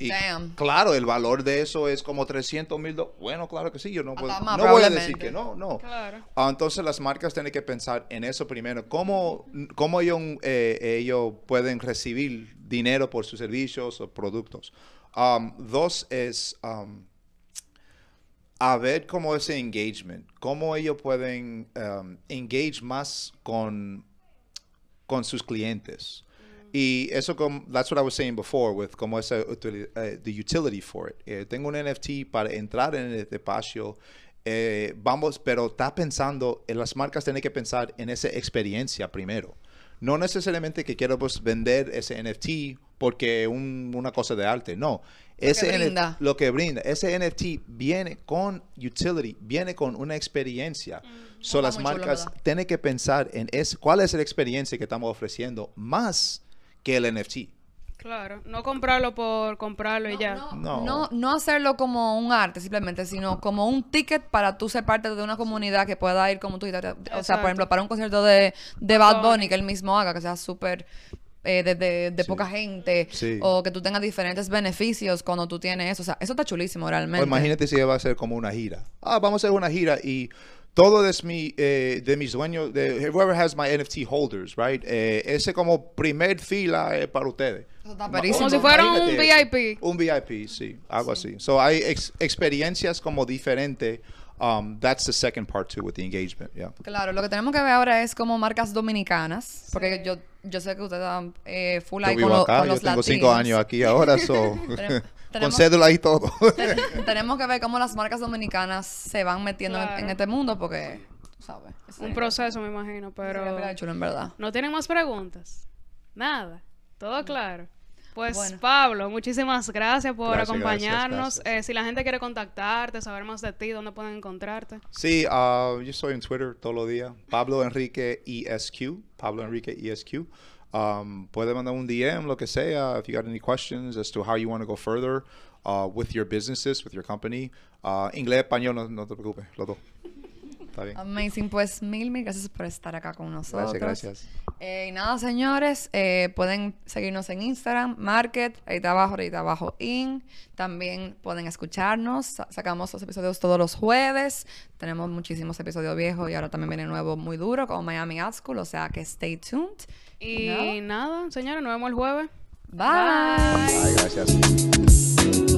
Y 0.00 0.08
Damn. 0.08 0.50
claro, 0.54 0.94
el 0.94 1.04
valor 1.04 1.42
de 1.42 1.60
eso 1.60 1.88
es 1.88 2.02
como 2.02 2.24
300 2.26 2.78
mil 2.78 2.94
dólares. 2.94 3.18
Bueno, 3.20 3.48
claro 3.48 3.72
que 3.72 3.78
sí, 3.78 3.90
yo 3.92 4.02
no, 4.02 4.14
puedo- 4.14 4.38
no 4.40 4.68
voy 4.70 4.82
a 4.82 4.90
decir 4.90 5.16
que 5.18 5.30
no, 5.30 5.54
no. 5.54 5.78
Claro. 5.78 6.24
Ah, 6.36 6.48
entonces 6.50 6.84
las 6.84 7.00
marcas 7.00 7.34
tienen 7.34 7.52
que 7.52 7.62
pensar 7.62 8.06
en 8.10 8.24
eso 8.24 8.46
primero. 8.46 8.88
¿Cómo, 8.88 9.46
cómo 9.74 10.00
ellos, 10.00 10.20
eh, 10.42 10.78
ellos 11.00 11.34
pueden 11.46 11.80
recibir 11.80 12.56
dinero 12.58 13.10
por 13.10 13.24
sus 13.26 13.38
servicios 13.38 14.00
o 14.00 14.08
productos? 14.12 14.72
Um, 15.16 15.52
dos 15.58 16.06
es 16.10 16.56
um, 16.62 17.04
a 18.60 18.76
ver 18.76 19.06
cómo 19.06 19.34
ese 19.34 19.58
engagement, 19.58 20.26
cómo 20.40 20.74
ellos 20.76 20.96
pueden 21.00 21.68
um, 21.76 22.16
engage 22.28 22.82
más 22.82 23.32
con, 23.42 24.04
con 25.06 25.24
sus 25.24 25.42
clientes. 25.42 26.24
Y 26.72 27.08
eso, 27.12 27.34
como, 27.34 27.64
that's 27.72 27.90
what 27.90 27.98
I 27.98 28.04
was 28.04 28.14
saying 28.14 28.36
before, 28.36 28.74
with 28.74 28.90
como 28.90 29.18
esa 29.18 29.38
eh, 29.40 30.18
the 30.22 30.30
utility 30.30 30.80
for 30.80 31.10
it. 31.10 31.16
Eh, 31.26 31.46
tengo 31.46 31.68
un 31.68 31.74
NFT 31.76 32.30
para 32.30 32.52
entrar 32.52 32.94
en 32.94 33.12
este 33.14 33.36
espacio. 33.36 33.96
eh, 34.44 34.94
vamos, 34.96 35.38
pero 35.38 35.66
está 35.66 35.94
pensando, 35.94 36.64
en 36.68 36.78
las 36.78 36.96
marcas 36.96 37.22
tienen 37.24 37.42
que 37.42 37.50
pensar 37.50 37.92
en 37.98 38.08
esa 38.08 38.28
experiencia 38.28 39.10
primero. 39.12 39.56
No 40.00 40.16
necesariamente 40.16 40.84
que 40.84 40.96
quiero 40.96 41.18
pues, 41.18 41.42
vender 41.42 41.90
ese 41.92 42.16
NFT 42.22 42.78
porque 42.96 43.46
un- 43.46 43.92
una 43.94 44.10
cosa 44.10 44.34
de 44.36 44.46
arte, 44.46 44.74
no. 44.76 45.02
Ese 45.36 45.66
NF 45.68 45.78
brinda. 45.84 46.16
lo 46.20 46.36
que 46.36 46.50
brinda. 46.50 46.80
Ese 46.82 47.14
NFT 47.18 47.60
viene 47.66 48.16
con 48.24 48.62
utility, 48.76 49.36
viene 49.40 49.74
con 49.74 49.94
una 49.96 50.16
experiencia. 50.16 51.02
So, 51.40 51.58
Está 51.58 51.62
las 51.68 51.78
marcas 51.80 52.26
tienen 52.42 52.64
que 52.64 52.78
pensar 52.78 53.28
en 53.34 53.48
es, 53.52 53.76
cuál 53.76 54.00
es 54.00 54.14
la 54.14 54.22
experiencia 54.22 54.78
que 54.78 54.84
estamos 54.84 55.10
ofreciendo 55.10 55.72
más 55.76 56.42
que 56.88 56.96
el 56.96 57.14
NFT. 57.14 57.50
Claro. 57.98 58.40
No 58.44 58.62
comprarlo 58.62 59.12
por 59.14 59.58
comprarlo 59.58 60.08
y 60.08 60.16
ya. 60.18 60.36
No, 60.36 60.52
No. 60.54 60.84
no, 60.84 61.08
no 61.10 61.34
hacerlo 61.34 61.76
como 61.76 62.16
un 62.18 62.32
arte 62.32 62.60
simplemente, 62.60 63.04
sino 63.06 63.40
como 63.40 63.66
un 63.68 63.82
ticket 63.82 64.22
para 64.22 64.56
tú 64.56 64.68
ser 64.68 64.84
parte 64.84 65.12
de 65.14 65.22
una 65.22 65.36
comunidad 65.36 65.84
que 65.86 65.96
pueda 65.96 66.30
ir 66.30 66.38
como 66.38 66.58
tú. 66.60 66.66
O 66.66 66.70
sea, 66.70 66.92
Exacto. 66.92 67.40
por 67.42 67.44
ejemplo, 67.50 67.68
para 67.68 67.82
un 67.82 67.88
concierto 67.88 68.22
de, 68.22 68.54
de 68.80 68.98
Bad 68.98 69.16
Bunny 69.16 69.28
Bunny. 69.30 69.48
que 69.48 69.54
él 69.56 69.62
mismo 69.64 69.98
haga, 69.98 70.14
que 70.14 70.20
sea 70.20 70.36
súper 70.36 70.86
eh, 71.44 71.62
de, 71.62 71.74
de- 71.76 72.10
de 72.10 72.22
Sí. 72.24 72.28
poca 72.28 72.46
gente, 72.46 73.08
Sí. 73.10 73.38
o 73.42 73.62
que 73.62 73.70
tú 73.70 73.80
tengas 73.80 74.02
diferentes 74.02 74.48
beneficios 74.48 75.22
cuando 75.22 75.46
tú 75.48 75.58
tienes 75.58 75.90
eso. 75.92 76.02
O 76.02 76.04
sea, 76.04 76.16
eso 76.20 76.32
está 76.34 76.44
chulísimo 76.44 76.86
O 76.86 76.90
realmente. 76.90 77.26
imagínate 77.26 77.66
si 77.66 77.76
va 77.80 77.94
a 77.94 77.98
ser 77.98 78.16
como 78.16 78.36
una 78.36 78.50
gira. 78.52 78.84
Ah, 79.00 79.18
vamos 79.18 79.42
a 79.42 79.46
hacer 79.46 79.56
una 79.56 79.70
gira 79.70 79.96
y 80.02 80.28
todo 80.78 81.04
es 81.08 81.24
mi, 81.24 81.52
eh, 81.56 82.00
de 82.04 82.16
mis 82.16 82.30
dueños, 82.32 82.72
de 82.72 83.10
whoever 83.10 83.34
has 83.34 83.56
my 83.56 83.66
NFT 83.68 84.04
holders, 84.08 84.54
right? 84.56 84.80
Eh, 84.86 85.22
ese 85.26 85.52
como 85.52 85.90
primer 85.92 86.38
fila 86.38 86.96
eh, 86.96 87.08
para 87.08 87.26
ustedes. 87.26 87.66
Está. 87.84 88.08
Como 88.08 88.48
si 88.50 88.58
fuera 88.60 88.84
un 88.92 89.08
eso. 89.08 89.20
VIP. 89.20 89.78
Un 89.82 89.96
VIP, 89.96 90.46
sí, 90.48 90.76
algo 90.88 91.10
así. 91.10 91.34
So 91.38 91.60
hay 91.60 91.78
ex- 91.78 92.12
experiencias 92.20 93.00
como 93.00 93.26
diferentes. 93.26 93.98
Um, 94.40 94.78
that's 94.80 95.04
the 95.04 95.12
second 95.12 95.46
part 95.46 95.68
too 95.68 95.82
with 95.82 95.94
the 95.94 96.04
engagement, 96.04 96.52
yeah. 96.54 96.70
Claro, 96.82 97.12
lo 97.12 97.22
que 97.22 97.28
tenemos 97.28 97.52
que 97.52 97.60
ver 97.60 97.72
ahora 97.72 98.02
es 98.02 98.14
como 98.14 98.38
marcas 98.38 98.72
dominicanas, 98.72 99.68
porque 99.72 100.02
yo, 100.04 100.16
yo 100.44 100.60
sé 100.60 100.76
que 100.76 100.82
ustedes 100.82 101.02
están 101.02 101.34
eh, 101.44 101.80
full 101.80 102.02
Yo 102.02 102.08
ahí 102.08 102.16
vivo 102.16 102.28
con, 102.28 102.36
lo- 102.38 102.42
acá, 102.44 102.58
con 102.58 102.68
yo 102.68 102.72
los 102.74 102.82
tengo 102.82 103.02
cinco 103.02 103.32
años 103.32 103.58
aquí 103.58 103.82
ahora, 103.82 104.16
so, 104.18 104.54
Tenemos- 104.68 105.02
con 105.40 105.52
cédula 105.52 105.90
y 105.90 105.98
todo. 105.98 106.32
Ten- 106.56 106.78
tenemos 107.04 107.36
que 107.38 107.46
ver 107.46 107.60
cómo 107.60 107.78
las 107.78 107.94
marcas 107.96 108.20
dominicanas 108.20 108.86
se 108.86 109.24
van 109.24 109.42
metiendo 109.44 109.78
en- 109.78 109.86
Claro. 109.86 110.02
en, 110.04 110.10
este 110.10 110.26
mundo 110.26 110.58
porque, 110.58 111.00
tú 111.36 111.42
sabes. 111.42 111.74
Un 111.98 112.14
proceso, 112.14 112.60
me 112.60 112.68
imagino, 112.68 113.10
pero... 113.12 113.56
pila 113.56 113.66
de 113.68 113.74
chulo, 113.74 113.92
en 113.92 114.00
verdad. 114.00 114.32
¿No 114.38 114.52
tienen 114.52 114.70
más 114.72 114.86
preguntas? 114.86 115.66
Nada. 116.14 116.62
Todo 116.96 117.24
claro. 117.24 117.66
Pues 118.18 118.34
Bueno. 118.36 118.58
Pablo, 118.58 119.10
muchísimas 119.10 119.70
gracias 119.70 120.12
por 120.12 120.32
Gracias, 120.32 120.50
acompañarnos. 120.50 121.36
gracias, 121.36 121.44
gracias. 121.44 121.60
Eh, 121.60 121.62
si 121.62 121.72
la 121.72 121.84
gente 121.84 122.02
quiere 122.02 122.18
contactarte, 122.18 123.00
saber 123.00 123.22
más 123.22 123.40
de 123.42 123.52
ti, 123.52 123.70
¿dónde 123.70 123.92
pueden 123.92 124.16
encontrarte? 124.16 124.80
Sí, 124.90 125.24
uh, 125.26 125.80
yo 125.80 125.90
estoy 125.90 126.14
en 126.14 126.20
Twitter 126.20 126.56
todos 126.56 126.74
los 126.74 126.88
días. 126.88 127.12
Pablo 127.30 127.62
Enrique 127.62 128.20
ESQ. 128.26 128.98
Pablo 129.16 129.44
Enrique 129.44 129.70
ESQ. 129.70 130.26
Um, 130.72 131.28
puede 131.28 131.54
mandar 131.54 131.72
un 131.74 131.86
DM, 131.86 132.26
lo 132.26 132.36
que 132.36 132.48
sea, 132.48 132.98
if 132.98 133.06
you 133.06 133.14
got 133.14 133.24
any 133.24 133.38
questions 133.38 133.96
as 133.96 134.10
to 134.10 134.24
how 134.24 134.34
you 134.34 134.48
want 134.48 134.62
to 134.62 134.66
go 134.66 134.74
further 134.74 135.22
uh, 135.64 135.86
with 135.86 136.12
your 136.12 136.24
businesses, 136.26 136.84
with 136.84 136.92
your 136.92 137.04
company. 137.04 137.52
Uh, 137.84 138.10
inglés, 138.14 138.40
español, 138.40 138.74
no, 138.74 138.88
no 138.88 139.06
te 139.06 139.14
preocupes, 139.14 139.46
los 139.56 139.68
dos. 139.68 139.76
Está 140.80 140.84
bien. 140.84 140.96
Amazing, 140.98 141.48
pues 141.48 141.82
mil, 141.82 142.10
mil 142.10 142.24
gracias 142.24 142.48
por 142.48 142.66
estar 142.66 142.94
acá 142.94 143.12
con 143.14 143.32
nosotros. 143.32 143.72
Gracias, 143.72 144.24
gracias. 144.24 144.28
Eh, 144.60 144.86
y 144.88 144.92
nada, 144.92 145.18
señores, 145.18 145.90
eh, 145.92 146.32
pueden 146.34 146.74
seguirnos 146.86 147.28
en 147.30 147.42
Instagram, 147.42 147.94
Market, 147.98 148.56
ahí 148.66 148.76
está 148.76 148.90
abajo, 148.92 149.16
ahí 149.18 149.26
está 149.26 149.40
abajo, 149.40 149.74
In. 149.78 150.24
También 150.54 151.16
pueden 151.22 151.46
escucharnos, 151.46 152.26
sa- 152.26 152.48
sacamos 152.50 152.92
los 152.92 153.02
episodios 153.02 153.38
todos 153.38 153.58
los 153.58 153.74
jueves. 153.74 154.46
Tenemos 154.76 155.08
muchísimos 155.10 155.58
episodios 155.60 155.96
viejos 155.96 156.28
y 156.30 156.34
ahora 156.34 156.48
también 156.48 156.70
viene 156.70 156.84
nuevo 156.86 157.16
muy 157.16 157.36
duro 157.36 157.66
como 157.66 157.82
Miami 157.82 158.18
Art 158.20 158.34
School, 158.34 158.58
o 158.58 158.64
sea 158.64 158.88
que 158.88 159.00
stay 159.02 159.36
tuned. 159.36 159.78
Y 160.20 160.48
nada. 160.48 160.80
nada, 160.82 161.30
señores, 161.30 161.62
nos 161.62 161.72
vemos 161.72 161.88
el 161.90 161.94
jueves. 161.94 162.28
Bye. 162.70 162.86
Ay, 162.88 163.94
gracias. 163.96 165.57